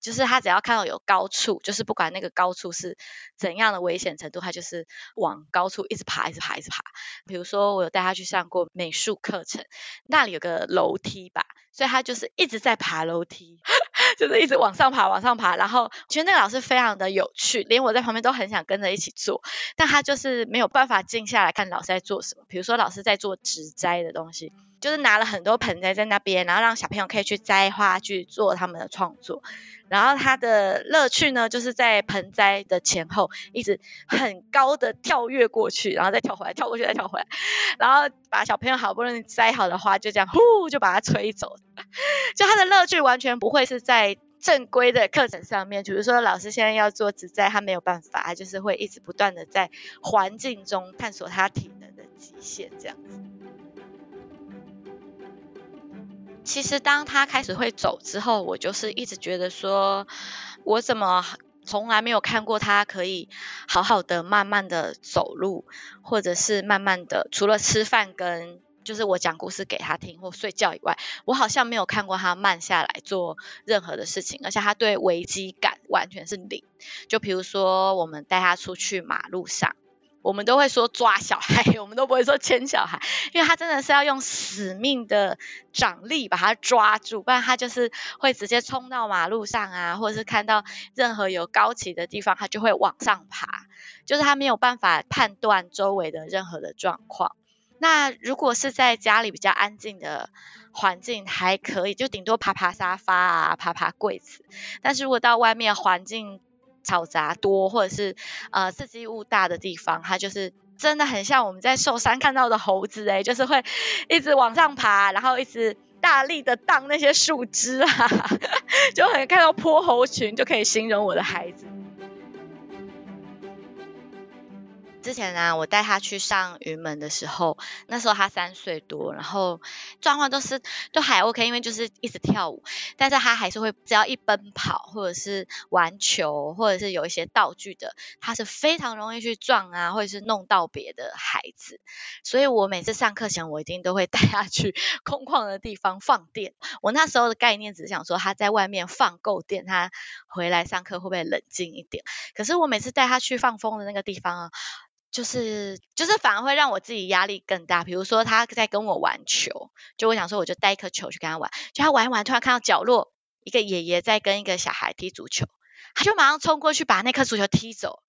[0.04, 2.98] 就是他只要看到有高处，就是不管那个高处是
[3.38, 4.86] 怎样的危险程度，他就是
[5.16, 6.84] 往高处一直爬，一直爬，一直爬。
[7.26, 9.64] 比如说，我有带他去上过美术课程，
[10.06, 13.60] 那里有个楼梯吧，所以他就是一直在爬楼梯，
[14.20, 15.56] 就是一直往上爬，往上爬。
[15.56, 19.42] 然后其实那个老师非常的有趣，连我在旁边都很想跟着一起做，
[19.78, 22.44] 但他就是没有办法静下来看老师在做什么。
[22.50, 29.42] 比如说，老师在做植栽的东西，就是拿了很多盆栽在那边，然后让小朋友可以去摘花，去做他们的创作。
[29.94, 37.28] 然后他的乐趣呢，就是在盆栽的前后一直很高的跳跃过去，然后再跳回来，跳过去再跳回来，
[37.78, 41.58] 然后把小朋友好不容易栽好的花就这样呼 就把它吹走。
[42.36, 49.70] 就他的乐趣完全不会是在正规的课程上面，比如说老师现在要做植栽，他没有办法，他就是会一直不断的在
[50.02, 53.20] 环境中探索他体能的极限这样子。
[56.44, 60.08] 其实当他开始会走之后，我就是一直觉得说，
[60.64, 61.26] 我怎么
[61.66, 63.30] 从来没有看过他可以
[63.68, 65.66] 好好的慢慢的走路，
[66.02, 76.64] 或者是慢慢的除了吃饭跟就是我讲故事给他听或睡觉以外，我好像没有看过他慢下来做任何的事情，而且他对危机感完全是零。
[77.08, 79.76] 就比如说我们带他出去马路上。
[80.24, 83.00] 我们都会说抓小孩， 我们都不会说牵小孩，
[83.34, 85.38] 因为他真的是要用死命的
[85.74, 90.64] 掌力把他抓住，不然他就是会直接冲到马路上啊，或者是看到
[90.96, 93.48] 任何有高起的地方，他就会往上爬，
[94.06, 97.36] 就是他没有办法判断周围的任何的状况。
[97.80, 100.30] 那如果是在家里比较安静的
[100.72, 104.46] 环境，还可以，就顶多爬爬沙发啊，爬爬柜子。
[104.82, 106.40] 但是如果到外面环境
[106.84, 108.16] 嘈杂多，或者是
[108.52, 113.64] 呃刺激物大的地方，它就是真的很像我们在寿山看到的猴子哎，就是会
[114.10, 117.88] 一直往上爬，然后一直大力的荡那些树枝啊，
[118.94, 121.66] 就很看到泼猴群就可以形容我的孩子。
[125.04, 129.62] 之前呢，我带他去上云门的时候，那时候他三岁多，然后
[130.02, 130.62] 状况都是
[130.94, 132.64] 都还 OK，因为就是一直跳舞，
[132.98, 141.82] 但是他还是会只要一奔跑或者是玩球或者是有一些道具的，他是非常容易去撞啊，或者是弄到别的孩子，
[142.24, 146.54] 所以我每次上课前，我一定都会带他去 空旷的地方放电。
[146.82, 149.92] 我那时候的概念只是想说，他在外面放够电，他
[150.28, 152.06] 回来上课会不会冷静一点？
[152.36, 154.52] 可是我每次带他去放风的那个地方啊。
[155.14, 157.84] 就是就是反而会让我自己压力更大。
[157.84, 165.46] 比如说他在跟我玩球，就我想说我就带一颗球去跟他玩，就他玩一玩，突然看到角落一个爷爷在跟一个小孩踢足球，
[165.94, 168.00] 他就马上冲过去把那颗足球踢走，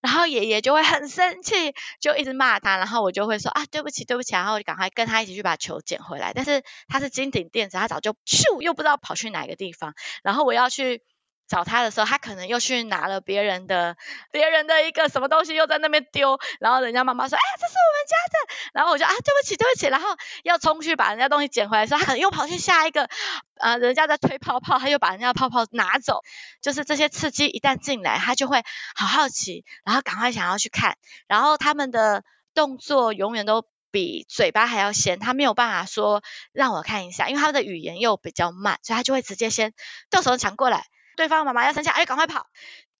[0.00, 6.32] 然后爷爷就会很生气，就一直骂他，然后我就会说啊对不起对不起，然后我就赶快跟他一起去把球捡回来。
[6.32, 11.02] 但是他是金顶电子，他早就咻又不知道跑去哪个地方，然后我要去。
[11.48, 13.96] 找他的时候，他可能又去拿了别人的、
[14.30, 16.38] 别人的一个什么东西，又在那边丢。
[16.60, 19.86] 然后人家妈妈说：“哎，这是我们家的。”然后我就啊，对不起，对不起。
[19.86, 20.08] 然后
[20.44, 23.08] 要冲去把人家东西捡回来的时候，他可能又跑去下一个，
[23.56, 26.20] 呃，人家在推泡泡，他又把人家的泡泡拿走。
[26.60, 28.62] 就是这些刺激一旦进来，他就会
[28.94, 30.96] 好好奇，然后赶快想要去看。
[31.26, 39.72] 然后他们的动作永远都比嘴巴还要先，他没有办法说让我看一下，因为他的语言又比较慢，所以他就会直接先
[40.10, 40.84] 动手抢过来。
[41.18, 42.46] 对方妈妈要生气，哎，赶快跑！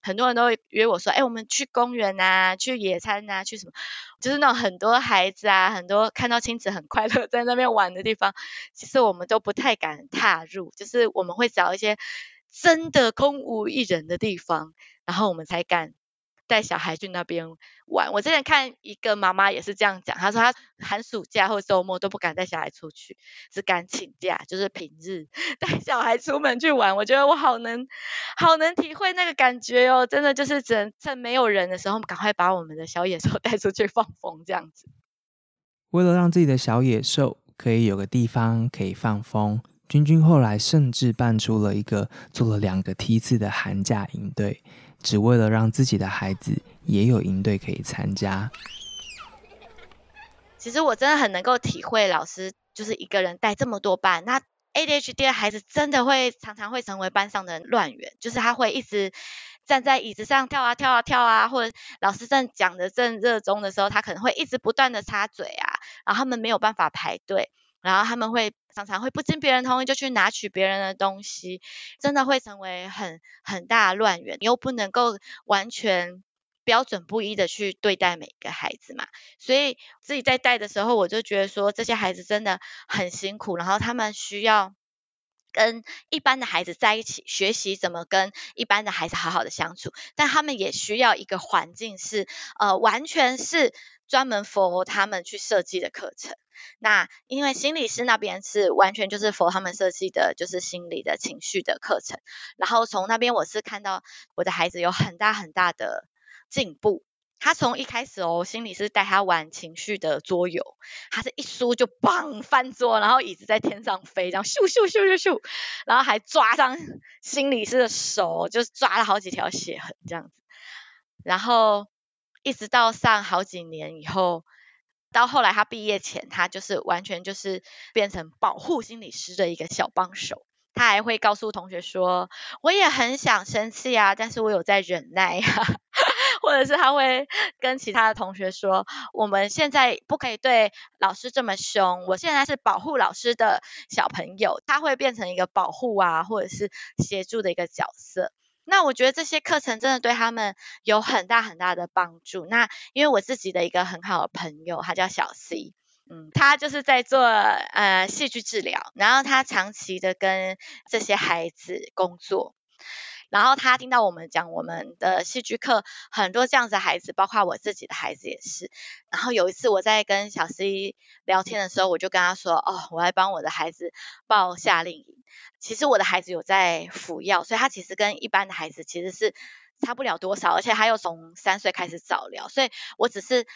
[0.03, 3.73] 很多人都会约我说，哎，我们去公园啊，去野餐啊，去什么？
[4.21, 8.35] 就是那种很多孩子啊，很多看到亲子很快乐在那边玩的地方，
[8.75, 11.97] 其实我们都不太敢踏入，就是我们会找一些
[12.51, 14.75] 真的空无一人的地方，
[15.07, 15.95] 然后我们才敢。
[16.49, 17.47] 带小孩去那边
[17.87, 23.17] 玩，我之前看一个妈妈也是这样讲，她说她寒暑假或周末都不敢带小孩出去，
[23.53, 25.27] 只敢请假，就是平日
[25.61, 26.97] 带小孩出门去玩。
[26.97, 27.87] 我觉得我好能
[28.37, 34.89] 好能体会那个感觉哦，真的就是只能趁没有人的时候，赶快把我们的小野兽 带出去放风这样子。
[35.91, 44.63] 为了让自己的小野兽可以有个地方可以放风，君君后来甚至办出了一个做了两个梯次的寒假营队。
[45.03, 48.51] 只为了让自己的孩子也有营队可以参加。
[50.59, 54.41] 其实我真的很能够体会，老师就是一个人带这么多班，那
[54.75, 59.13] ADHD 的孩子真的会常常会成为班上的乱源，就是他会一直
[59.65, 67.51] 站在椅子上跳啊跳啊跳啊，或者老师正讲的正热衷的时候，他可能会一直不断的插嘴啊，然后他们没有办法排队。
[67.81, 71.61] 然后他们会常常会不经别人同意就去拿取别人的东西，
[72.01, 74.37] 真的会成为很很大乱源。
[74.41, 76.23] 你又不能够完全
[76.63, 79.09] 标准不一的去对待每个孩子嘛，
[79.41, 84.73] 所以自己在带的时候，我就觉得说这些孩子真的很辛苦，然后他们需要
[85.51, 92.29] 跟一般的孩子在一起学习怎么跟一般的孩子好好的相处，但他们也需要一个环境是
[92.61, 93.75] 呃完全是
[94.09, 96.35] 专门 for 他们去设计的课程。
[96.81, 102.19] 那因为心理师那边是完全就是 for 他们设计的，就是心理的情绪的课程。
[102.57, 104.03] 然后从那边我是看到
[104.35, 106.09] 我的孩子有很大很大的
[106.51, 107.05] 进步。
[107.41, 110.77] 他从一开始哦，心理师带他玩情绪的桌游，
[111.13, 115.41] 他是一输就砰翻桌，然后椅子在天上飞，这样咻咻咻咻咻，
[115.87, 116.77] 然后还抓伤
[117.23, 120.43] 心理师的手，就是抓了好几条血痕这样子。
[121.23, 121.87] 然后
[122.49, 124.45] 一直到上好几年以后。
[125.11, 127.63] 到后来，他毕业前，他就是完全就是
[127.95, 130.45] 变成保护心理师的一个小帮手。
[130.75, 132.29] 他还会告诉同学说
[132.63, 135.65] ：“我也很想生气啊，但是我有在忍耐啊。
[136.43, 137.27] ”或者是他会
[137.59, 146.71] 跟其他的同学说：“我们现在不可以对老师这么凶，我现在是保护老师的小朋友。”他会变成一个保护啊，或者是
[147.03, 148.31] 协助的一个角色。
[148.71, 152.45] 那我觉得这些课程真的对他们有很大很大的帮助。
[152.45, 155.73] 那因为我自己的一个很好的朋友，他叫小 C，
[156.11, 160.59] 嗯，他就是在做呃戏剧治疗，然后他长期的跟
[160.91, 162.55] 这些孩子工作。
[163.31, 168.71] 然后他听到我们讲我们的戏剧课，很多这样子的孩子，包括我自己的孩子也是。
[169.11, 173.93] 然后有一次我在跟小 C 聊天的时候，我就跟他说：“哦，我来帮我的孩子
[174.27, 175.05] 报夏令营。
[175.61, 179.35] 其实我的孩子有在服药，所以他其实跟一般的孩子其实是
[179.81, 183.47] 差不了多少，而且他又从三岁开始早疗，所以我只是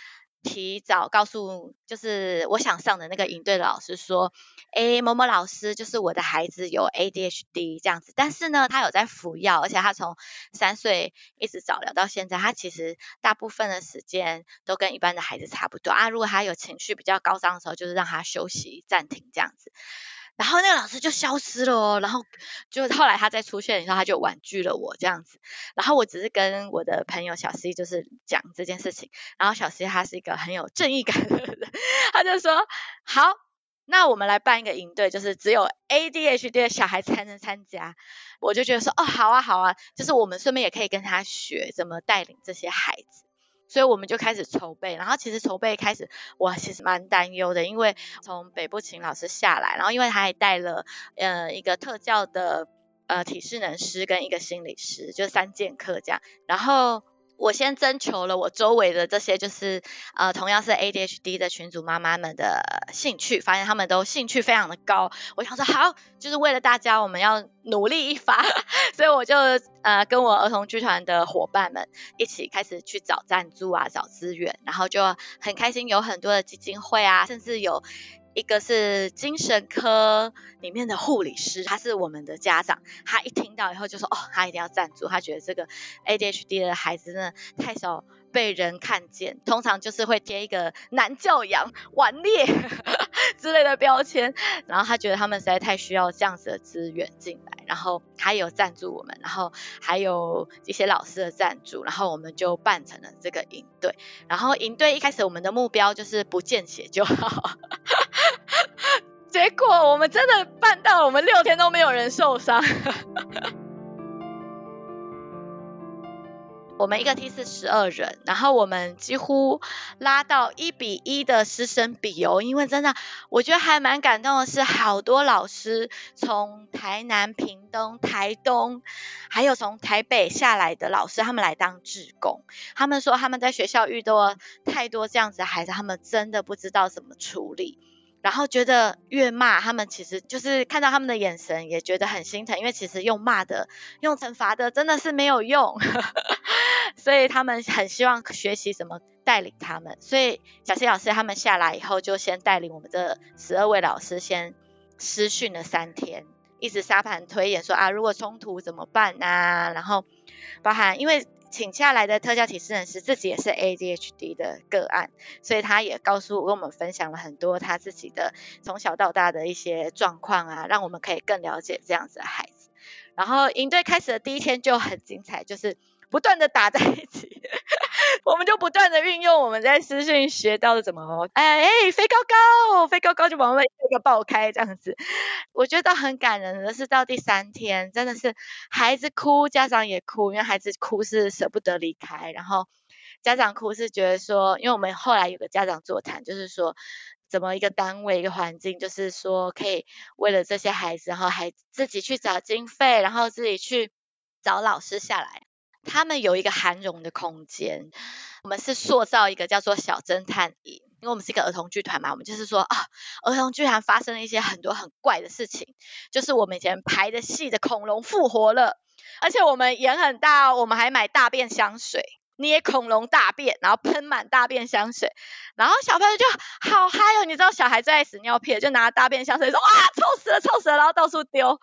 [0.42, 4.32] 提早告诉，就是我想上的那个营队的老师说，
[4.72, 10.16] 诶，某某老师就是我的孩子有 ADHD 这样子，但是呢，他有在服药，而且他从
[10.52, 16.08] 三岁一直早疗到现在，他其实大部分的时间都跟一般的孩子差不多啊。
[16.08, 19.72] 如果他有情绪比较高涨的时候，就是让他休息暂停这样子。
[20.42, 22.24] 然后那个老师就消失了哦，然后
[22.68, 25.38] 就后来他再出现的时候，他就婉拒了我这样子。
[25.76, 31.70] 然后我只是跟我的朋友小 C 就是讲这件事情，然后小 C 他是一个很有正义感的人，
[32.12, 32.66] 他就说
[33.04, 33.36] 好，
[33.84, 37.94] 那我们来办一个营队，就是只有 ADHD 的小孩才能参加。
[38.40, 43.24] 我就觉得说哦，好啊好啊，就是我们顺便也可以跟他学怎么带领这些孩子。
[43.72, 50.84] 所以我们就开始筹备，然后其实筹备开始，我其实蛮担忧的，因为从北部请老师下来，然后因为他还带了
[51.16, 52.68] 呃一个特教的
[53.06, 57.02] 呃体适能师跟一个心理师，就三剑客这样，然后。
[57.36, 59.82] 我先征求了我周围的这些，就是
[60.14, 62.62] 呃，同样是 ADHD 的群组妈妈们的
[62.92, 65.10] 兴趣，发现他们都兴趣非常的高。
[65.36, 68.44] 我想说，好，就是为了大家，我们要努力一发，
[68.94, 69.36] 所以我就
[69.82, 77.82] 呃，跟我儿童剧团的伙伴们一起开始去找赞助啊，找资源，然后就很开心，有很多的基金会啊，甚至有。
[78.34, 85.68] 一个是精神科里面的护理师，他是我们的家长，他一听到以后就说，哦，他一定要赞助，他觉得这个
[86.06, 92.46] ADHD 的孩子真的太少被人看见，通常就是会贴一个难教养、顽劣
[93.38, 94.34] 之类的标签，
[94.66, 103.96] 然后他觉得他们实在太需要这样子的资源进来，然后他有赞助我们，然后还有一些老师的赞助，然后我们就办成了这个营队，
[104.28, 107.50] 然后营队一开始我们的目标就是不见血就好。
[109.30, 112.62] 结果我们真的办到，我们六天都没有人受伤。
[116.78, 119.60] 我们一个梯是十二人，然后我们几乎
[119.98, 122.96] 拉到一比一的师生比哦，因为真的
[123.28, 128.82] 我觉得还蛮感动的是，好多老师从台南、屏东、台东，
[129.30, 132.42] 还有从台北下来的老师，他们来当志工。
[132.74, 134.34] 他们说他们在学校遇到
[134.64, 137.78] 太多这样子的孩子，他们真的不知道怎么处理。
[138.22, 143.68] 然后觉得越骂他们，其实就是看到他们的眼神，也觉得很心疼，因为其实用骂的、
[144.00, 145.76] 用惩罚的真的是没有用，
[146.96, 149.98] 所以他们很希望学习怎么带领他们。
[150.00, 154.54] 所以小谢老师他们下来以后，就先带领我们这十二位老师先
[154.98, 156.24] 师训了三天，
[156.60, 159.72] 一直沙盘推演说啊，如果冲突怎么办啊？
[159.74, 160.04] 然后
[160.62, 161.26] 包含因为。
[161.52, 165.10] 请下来的特教体适能师自己也是 ADHD 的个案，
[165.42, 172.70] 所以他也告诉我跟我们分享了很多他自己的从小到大的一些状况啊，让我们可以更了解这样子的孩子。
[173.14, 175.76] 然后营队开始的第一天就很精彩，就是。
[176.12, 177.40] 不断的打在一起，
[178.24, 184.96] 我们就不断的运用我们在私讯学到的怎么，哎哎飞高高，飞高高就往外一个爆开这样子。
[185.52, 188.34] 我觉得很感人的是到第三天，真的是
[188.70, 192.68] 孩子哭，家长也哭，因为孩子哭是舍不得离开，然后
[193.22, 196.76] 家长哭是觉得说，因为我们后来有个家长座谈，就是说
[197.28, 199.86] 怎么一个单位一个环境，就是说可以
[200.16, 203.92] 为了这些孩子，然后还自己去找经费，然后自己去
[204.42, 205.42] 找老师下来。
[205.84, 207.90] 他们有一个涵容的空间，
[208.44, 212.86] 我们是塑造一个叫做小侦探营，因为我们是一个儿童剧团嘛，我们就是说啊，
[213.24, 215.74] 儿童剧团发生了一些很多很怪的事情，
[216.10, 218.78] 就是我们以前排的戏的恐龙复活了，
[219.20, 222.04] 而且我们演很大，我们还买大便香水，
[222.36, 225.12] 捏恐龙大便，然后喷满大便香水，
[225.56, 226.24] 然后小朋友就
[226.70, 229.66] 好嗨哦，你知道小孩最爱屎尿片，就拿大便香水说哇，
[229.96, 231.60] 臭死了，臭死了，然后到处丢，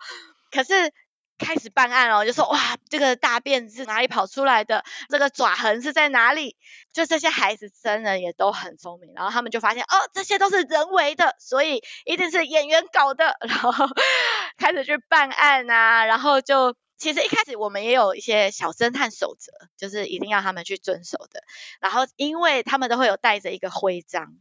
[0.50, 0.92] 可是。
[1.40, 4.84] 开始办案哦，就说哇，这个大便是哪里跑出来的？
[5.08, 6.56] 这个爪痕是在哪里？
[6.92, 13.72] 就这些孩子真的也都很聪明，然后他们就发现哦，这些都是人为的，所以一定是演员搞的，然后
[14.58, 21.42] 开始去办案啊，然后就其实一开始我们也有一些小侦探守则，就是一定要他们去遵守的，
[21.80, 24.36] 然后因为他们都会有带着一个徽章。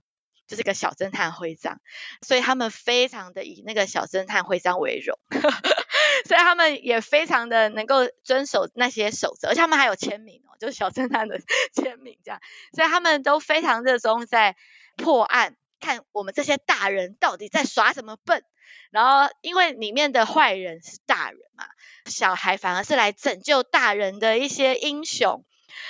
[0.48, 1.80] 就是个小侦探徽章，
[2.24, 5.16] 所以他们非常的以那个小侦探徽章为荣，
[6.26, 11.40] 所以他们也非常的能够遵守那些守则，而且他们还有签名哦，就是小侦探的
[11.74, 12.42] 签名这样，
[12.74, 14.56] 所以他们都非常热衷在
[14.98, 18.44] 破案，看我们这些大人到底在耍什么笨，
[18.92, 21.66] 然后因为里面的坏人是大人嘛，
[22.06, 25.46] 小孩反而是来拯救大人的一些英雄，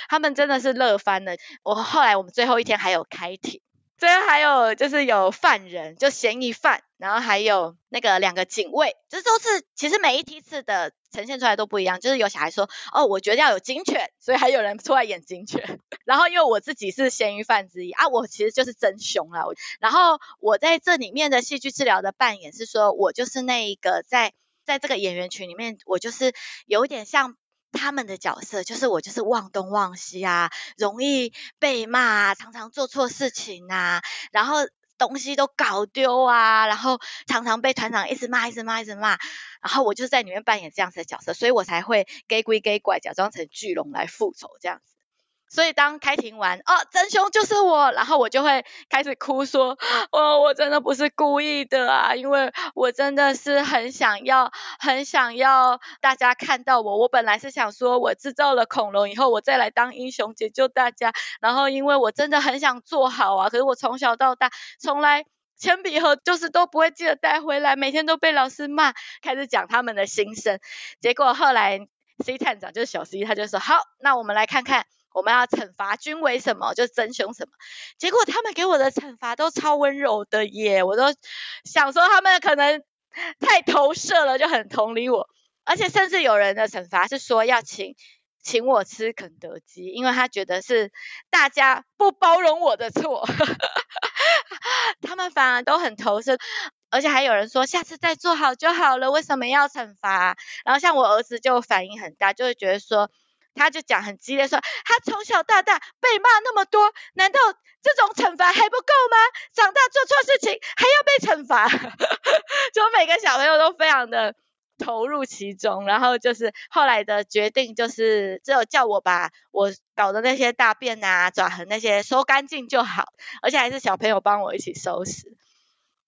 [0.08, 1.36] 他们真的是乐翻了。
[1.62, 3.60] 我后来我们最后一天还有开庭。
[4.00, 12.00] 这还有就是有犯人，就嫌疑犯，然后还有那个两个警卫，这都是其实每一梯次的呈现出来都不一样。
[12.00, 15.78] 就是有小孩说，哦，我觉得要有警犬，所以还有人出来演警犬。
[16.06, 19.44] 然后因为我自己是嫌疑犯之一啊，我其实就是真凶啦。
[19.80, 24.32] 然后我在这里面的戏剧治疗的扮演是说，我就是那一个在
[24.64, 26.32] 在这个演员群里面，我就是
[26.64, 27.36] 有点像。
[27.72, 34.02] 他们的角色就是我，就是忘东忘西啊，容易被骂啊，常常做错事情啊，
[34.32, 34.56] 然后
[34.98, 39.18] 东西都搞丢啊，然后常常被团长一直骂，一直骂，一直骂，
[39.62, 44.99] 然后我就在里面扮演这样子的角色，所以我才会给鬼给怪，假装成巨龙来复仇这样子。
[45.50, 49.76] 所以当开庭完，哦，真凶就是我，然后我就会开始哭说，
[50.12, 56.98] 哦，我真的不是故意的啊，因为我真的是很想要，很想要大家看到我。
[56.98, 61.12] 我本来是想说我制造了恐龙以后，我再来当英雄解救大家。
[61.40, 65.24] 然后因为我真的很想做好啊，可是我从小到大从来
[65.58, 70.60] 铅笔盒就是都不会记得带回来，每天都被老师骂，开始讲他们的心声。
[71.00, 71.80] 结果后来
[72.24, 74.86] C 探长就是小 C，他就说，好，那我们来看看。
[75.12, 76.72] 我们要惩罚君为什么？
[76.74, 77.52] 就真凶什么？
[77.98, 80.82] 结果他们给我的惩罚都超温柔的耶！
[80.84, 81.04] 我都
[81.64, 82.82] 想说他们可能
[83.40, 85.28] 太投射了，就很同理我。
[85.64, 87.96] 而且甚至有人的惩罚是说要请
[88.42, 90.90] 请我吃肯德基，因为他觉得是
[91.28, 93.26] 大家不包容我的错。
[95.02, 96.38] 他们反而都很投射，
[96.88, 100.36] 而且还有人说下次再做好就好了，为什么要惩罚？
[100.64, 103.10] 然后像我儿子就反应很大，就会觉得说。
[103.54, 107.38] 他就讲很激烈，说他从小到大被骂那么多，难道
[107.82, 109.16] 这种惩罚还不够吗？
[109.52, 111.68] 长大做错事情还要被惩罚？
[112.72, 114.34] 就每个小朋友都非常的
[114.78, 125.36] 投入其中，然后就是后来的决定就是只有叫我把我搞的那些大便啊、爪痕那些收干净就好，而且还是小朋友帮我一起收拾。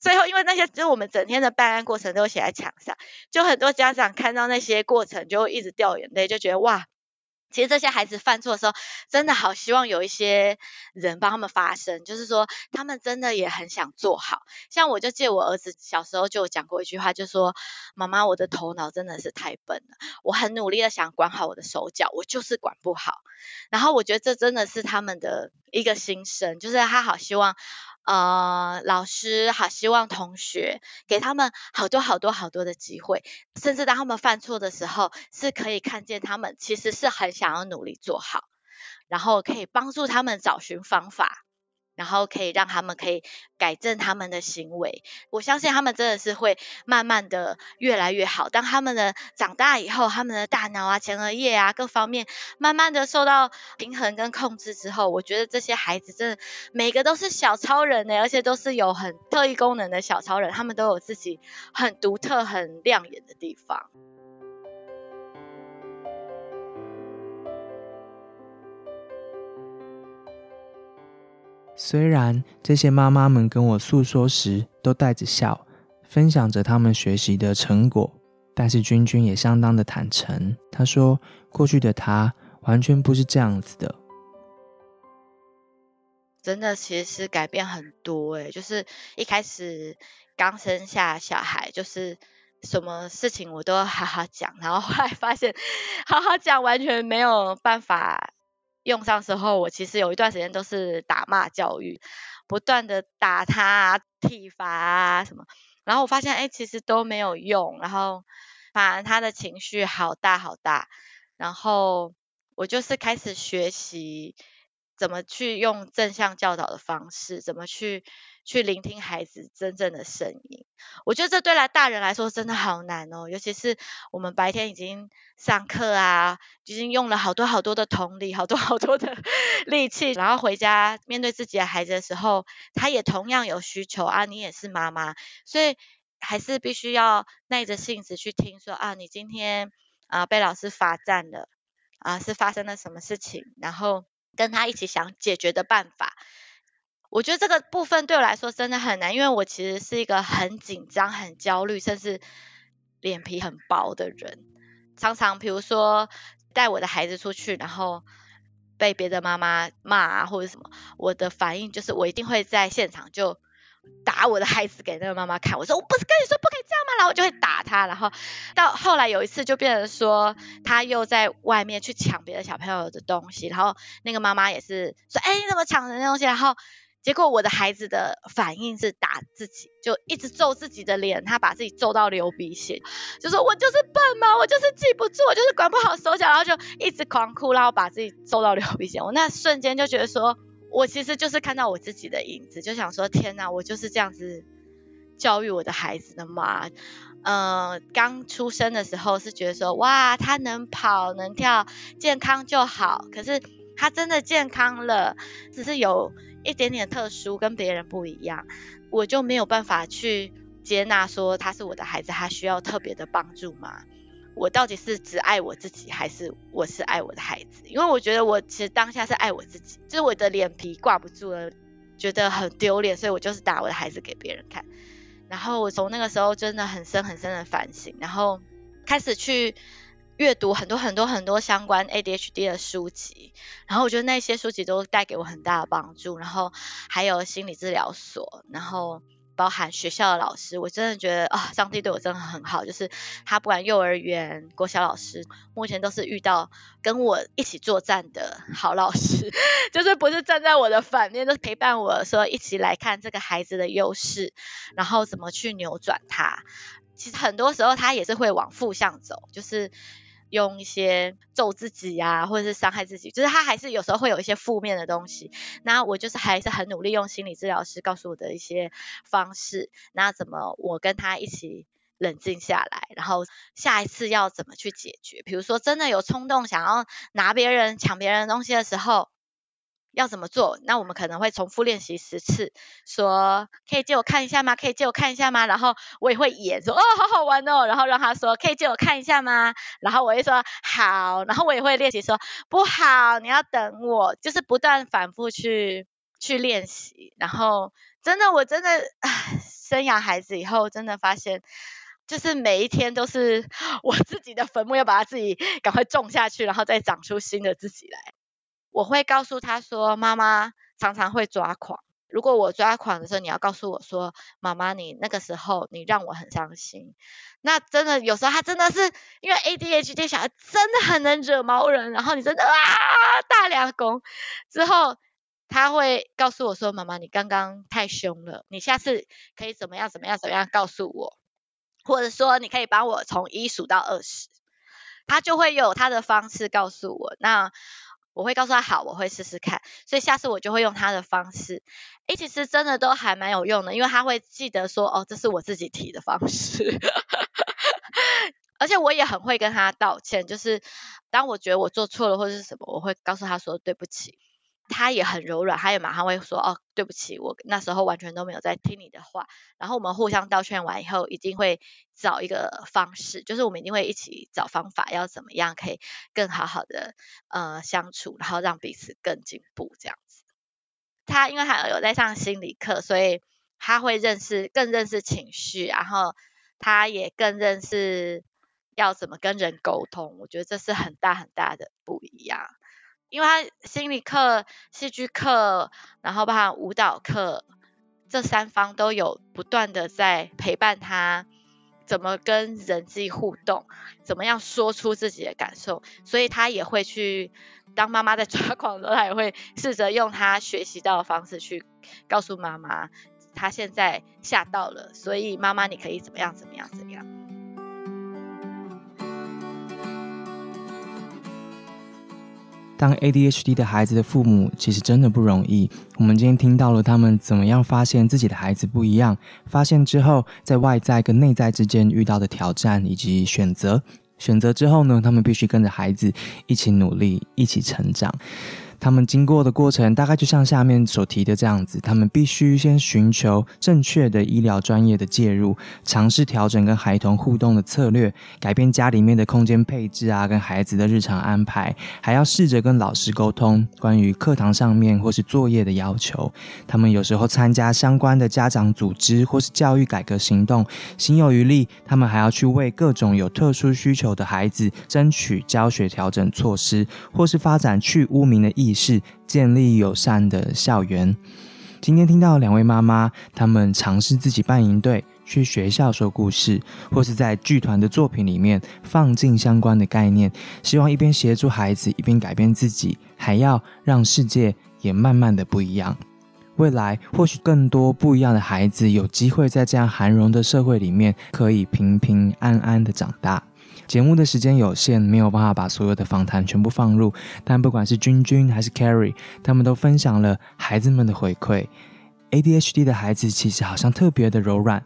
[0.00, 2.96] 最后因为那些就是我们整天的办案过程都写在墙上，
[3.30, 6.86] 就很多家长看到那些过程就会一直掉眼泪，就觉得哇。
[7.52, 8.72] 其实这些孩子犯错的时候，
[9.08, 10.58] 真的好希望有一些
[10.94, 14.42] 人帮他们发声，就是说他们真的也很想做好。
[14.70, 17.54] 像我就借我儿子小时候就有讲过一句话，就说
[17.94, 23.18] ：“妈妈，我的头脑真的是太笨了，我很努力的想管好我的手脚，我就是管不好。”
[23.70, 27.56] 然后我觉得这真的是他们的一个心声，就是他好希望。
[28.04, 33.22] 呃，老师好，希望同学给他们好多好多好多的机会，
[33.60, 38.44] 甚至当他们犯错的时候，是可以看见他们其实是很想要努力做好，
[39.08, 41.44] 然后可以帮助他们找寻方法。
[42.02, 43.22] 然后可以让他们可以
[43.58, 48.48] 改正他们的行为，我相信他们真的是会慢慢的越来越好。
[48.48, 52.26] 当他们的长大以后，他们的大脑啊、前额叶啊各方面
[52.58, 56.38] 慢慢的受到平衡跟控制之后，我觉得这些孩子真的
[56.72, 61.38] 每个都是小超人呢，而且都是有很特异功能的小超人，他们都有自己
[61.72, 63.90] 很独特、很亮眼的地方。
[71.74, 75.66] 虽然这些妈妈们跟我诉说时都带着笑，
[76.02, 78.12] 分享着他们学习的成果，
[78.54, 80.56] 但是君君也相当的坦诚。
[80.70, 81.20] 他说，
[81.50, 83.94] 过去的他完全不是这样子的，
[86.42, 88.84] 真的其实改变很多诶，就是
[89.16, 89.96] 一开始
[90.36, 92.18] 刚生下小孩，就是
[92.62, 95.54] 什么事情我都好好讲，然后后来发现
[96.06, 98.34] 好好讲完全没有办法。
[98.82, 102.00] 用上时候，我其实有一段时间都是打骂教育，
[102.46, 105.44] 不断的打他啊、体罚啊什么，
[105.84, 108.24] 然后我发现哎，其实都没有用，然后
[108.72, 110.88] 反而他的情绪好大好大，
[111.36, 112.14] 然后
[112.54, 114.34] 我就是开始学习
[114.96, 118.04] 怎么去用正向教导的方式，怎么去。
[118.44, 120.64] 去聆听孩子真正的声音，
[121.04, 123.28] 我觉得这对来大人来说真的好难哦。
[123.28, 123.76] 尤其是
[124.10, 129.16] 我们白天已经上课啊，已经用了好多好多的同理，好多好多的
[129.66, 134.24] 力气，然后回家面对自己的孩子的时候，他也同样有需求啊。
[134.24, 135.14] 你也是妈妈，
[135.44, 135.76] 所以
[136.18, 139.70] 还是必须要耐着性子去听说啊，你今天
[140.08, 141.48] 啊被老师罚站了
[142.00, 144.04] 啊，是发生了什么事情，然后
[144.36, 146.16] 跟他一起想解决的办法。
[147.12, 152.22] 我觉得这个部分对我来说真的很难，因为我其实是一个很紧张、很焦虑，甚至
[153.02, 154.38] 脸皮很薄的人。
[154.96, 156.08] 常常比如说
[156.54, 158.02] 带我的孩子出去，然后
[158.78, 163.38] 被别的妈妈骂啊，或者什么，我的反应就是我一定会在现场就
[164.06, 165.58] 打我的孩子给那个妈妈看。
[165.58, 166.92] 我说我不是跟你说不可以这样吗？
[166.96, 167.86] 然后我就会打他。
[167.86, 168.10] 然后
[168.54, 170.34] 到后来有一次就变成说
[170.64, 176.24] 他又在外面去抢别的小朋友的东西，然后那个妈妈也是说，哎，你怎么抢人家东西？
[176.24, 176.56] 然后
[177.02, 182.80] 结果我的孩子的反应是打自己，就一直揍自己的脸，他把自己揍到流鼻血，
[183.20, 189.00] 就说我就是笨嘛，我就是记不住，我就是管不好手脚，然后就一直狂哭，然后把自己揍到流鼻血。
[189.00, 190.38] 我那瞬间就觉得说，
[190.70, 194.44] 我其实就是看到我自己的影子，就想说天哪，我就是这样子
[195.18, 196.70] 教育我的孩子的嘛。
[197.24, 201.66] 嗯，刚出生的时候是觉得说哇，他能跑能跳，
[201.98, 203.06] 健康就好。
[203.12, 203.42] 可是
[203.76, 205.16] 他真的健康了，
[205.52, 206.12] 只是有。
[206.44, 208.46] 一点点特殊，跟别人不一样，
[208.90, 210.32] 我就没有办法去
[210.64, 213.82] 接纳说他是我的孩子，他需要特别的帮助吗？
[214.34, 217.62] 我到底是只爱我自己，还是我是爱我的孩子？
[217.66, 221.50] 因为我觉得我其实当下是爱我自己，就是我的脸皮挂不住了，
[221.98, 224.64] 觉得很丢脸，所以我就是打我的孩子给别人看。
[225.28, 228.40] 然后我从那个时候真的很深很深的反省，然后
[228.86, 229.54] 开始去。
[230.18, 233.32] 阅读很多很多很多相关 ADHD 的书籍，
[233.66, 236.18] 然后我觉得那些书籍都带给我很大的帮助。
[236.18, 236.52] 然后
[236.88, 239.02] 还有心理治疗所，然后
[239.34, 242.90] 包含学校的老师，我真的觉得啊，上帝对我真的很好，就是
[243.24, 246.50] 他不管幼儿园、国小老师，目前都是遇到
[246.82, 249.32] 跟我一起作战的好老师，
[249.72, 254.34] 就是不是站在我的反面，都陪伴我说一起来看这个孩子的优势，
[254.76, 256.44] 然后怎么去扭转他。
[256.94, 259.72] 其实很多时候他也是会往负向走，就是。
[260.32, 265.30] 用一些咒自己啊，或者是伤害自己，就是他还是有时候会有一些负面的东西。
[265.62, 268.72] 那我就是还是很努力用心理治疗师告诉我的一些
[269.04, 271.66] 方式，那怎么我跟他一起
[271.98, 275.22] 冷静下来，然后下一次要怎么去解决？
[275.22, 279.10] 比如说真的有冲动想要拿别人抢别人东西的时候。
[279.92, 280.58] 要怎么做？
[280.64, 282.52] 那我们可能会重复练习十次，
[282.86, 284.56] 说可以借我看一下吗？
[284.56, 285.46] 可以借我看一下吗？
[285.46, 289.54] 然后我也会演说哦，好好玩哦，然后让他说可以借我看一下吗？
[289.80, 292.18] 然后我会说好，然后我也会练习说
[292.48, 295.86] 不好，你要等我，就是不断反复去
[296.18, 297.12] 去练习。
[297.18, 297.72] 然后
[298.02, 298.68] 真的，我真的
[299.68, 301.42] 生养孩子以后，真的发现，
[302.06, 303.46] 就是每一天都是
[303.82, 307.98] 我自己的坟墓，要把它自己赶快种下去，然后再长出新的自己来。
[308.72, 311.84] 我会告诉他说：“妈妈常常会抓狂。
[312.08, 316.94] 如果我抓狂的时候，你要告诉我说，妈妈，你那个时候你让我很伤心。
[317.40, 324.02] 那真的有时候他真的是因为 ADHD 小孩真的很能惹毛人，然后你真的啊大两公
[324.50, 324.96] 之后，
[325.48, 329.06] 他会告诉我说，妈妈，你刚刚太凶了，你下次
[329.36, 331.18] 可以怎么样怎么样怎么样告诉我，
[331.84, 334.28] 或者说你可以帮我从一数到二十，
[335.06, 337.16] 他就会有他的方式告诉我。
[337.20, 337.52] 那。”
[338.14, 341.62] 我会告诉他好，我会试试看，所以下次我就会用他的方式。
[342.06, 346.64] 诶，其实真的都还蛮有用的，因为他会记得说，哦，这是我自己提的方式。
[348.58, 350.62] 而且我也很会跟他道歉，就是
[351.10, 354.18] 当我觉得我做错了或者是什么，我会告诉他说对不起。
[354.72, 359.28] 他也很柔软，他也马上会说哦，对不起，我那时候完全都没有在听你的话。
[359.58, 361.60] 然后我们互相道歉完以后，一定会
[361.94, 365.78] 找一个方式，就是我们一定会一起找方法，要怎么样可以
[366.14, 366.94] 更好好的
[367.28, 370.24] 呃相处，然后让彼此更进步这样子。
[371.06, 373.20] 他因为他有在上心理课，所以
[373.58, 376.14] 他会认识更认识情绪，然后
[376.58, 378.24] 他也更认识
[378.76, 380.18] 要怎么跟人沟通。
[380.18, 382.48] 我觉得这是很大很大的不一样。
[383.12, 387.44] 因为他心理课、戏剧课，然后包含舞蹈课，
[388.08, 391.26] 这三方都有不断的在陪伴他，
[391.84, 393.66] 怎么跟人际互动，
[394.02, 397.30] 怎么样说出自己的感受，所以他也会去
[397.74, 401.66] 当妈妈在抓狂的时候，他也会试着用他学习到的方式去
[402.08, 402.88] 告诉妈妈，
[403.34, 407.21] 他现在吓到了，所以妈妈你可以怎么样怎么样怎么样。
[412.82, 415.70] 当 ADHD 的孩子的父母，其实真的不容易。
[415.98, 419.16] 我们今天听到了他们怎么样发现自己的孩子不一样，
[419.46, 423.80] 发现之后在外在跟内在之间遇到的挑战以及选择，
[424.18, 426.12] 选择之后呢，他们必须跟着孩子
[426.48, 428.12] 一起努力，一起成长。
[428.82, 446.32] 他们经过的过程大概就像下面所提的这样子，他们必须先寻求正确的医疗专业的介入，尝试调整跟孩童互动的策略，改变家里面的空间配置啊，跟孩子的日常安排，还要试着跟老师沟通关于课堂上面或是作业的要求。
[446.66, 450.66] 他们有时候参加相关的家长组织或是教育改革行动，
[450.98, 458.71] 心有余力，他们还要去为各种有特殊需求的孩子争取教学调整措施，或是发展去污名的意。
[458.72, 461.16] 是建立友善的校园。
[461.80, 466.60] 今天听到两位妈妈，他们尝试自己办营队，去学校说故事，
[466.92, 470.30] 或是在剧团的作品里面放进相关的概念，
[470.62, 475.96] 希望一边协助孩子，一边改变自己，还要让世界也慢慢的不一样。
[476.56, 483.42] 未来或许更多不一样的孩子有机会在这样繁荣的社会里面，可以平平安安的长大。
[483.86, 487.12] 节目的时间有限，没有办法把所有的访谈全部放入，
[487.44, 491.66] 但不管是君君还是 Carrie，他们都分享了孩子们的回馈。
[492.30, 494.82] ADHD 的孩子其实好像特别的柔软，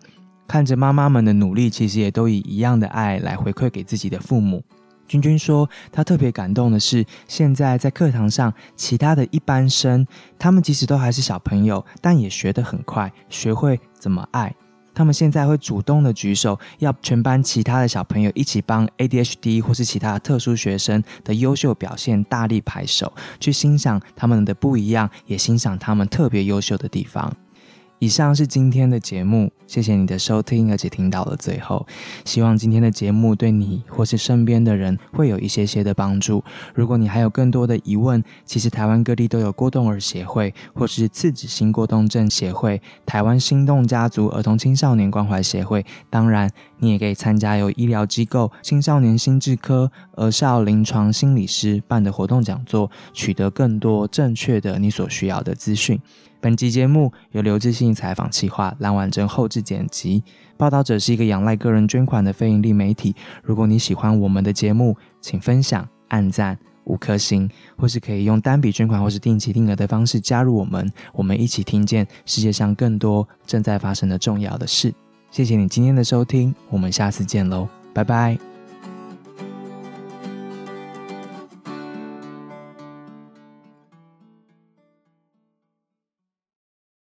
[0.48, 4.64] 看着妈妈们的努力，其实也都以一样的爱来回馈给自己的父母。
[5.06, 10.04] 君君说，他特别感动的是，现在在课堂上，其他的一般生，
[10.36, 14.52] 他们即使都还是小朋友，但也学得很快，学会怎么爱。
[14.96, 27.30] 他们现在会主动的举手，要全班其他的小朋友一起帮 ADHD 或是其他特殊学生的优秀表现大力拍手，去欣赏他们的不一样，也欣赏他们特别优秀的地方。
[27.98, 31.86] 以上是今天的节目，谢谢你的收听，而且听到了最后。
[32.26, 36.44] 希望今天的节目对你或是身边的人会有一些些的帮助。
[36.74, 45.82] 如果你还有更多的疑问，其实台湾各地都有郭动儿协会，或是次子心过动症协会、台湾心动家族儿童青少年关怀协会。
[46.10, 55.98] 当然，你也可以参加由医疗机构青少年心智科、儿少临床心理师办的活动讲座，取得更多正确的你所需要的资讯。
[56.46, 60.22] 本集节目由刘志信采访企划，蓝婉珍后置剪辑。
[60.56, 63.12] 报道者是一个仰赖个人捐款的非营利媒体。
[63.42, 70.88] 如果你喜欢我们的节目，请分享、按赞、五颗星，或是可以用单笔捐款或是定期定额的方式加入我们。
[71.14, 74.94] 我们一起听见世界上更多正在发生的重要的事。
[75.32, 78.55] 谢谢你今天的收听，我们下次见喽，拜拜。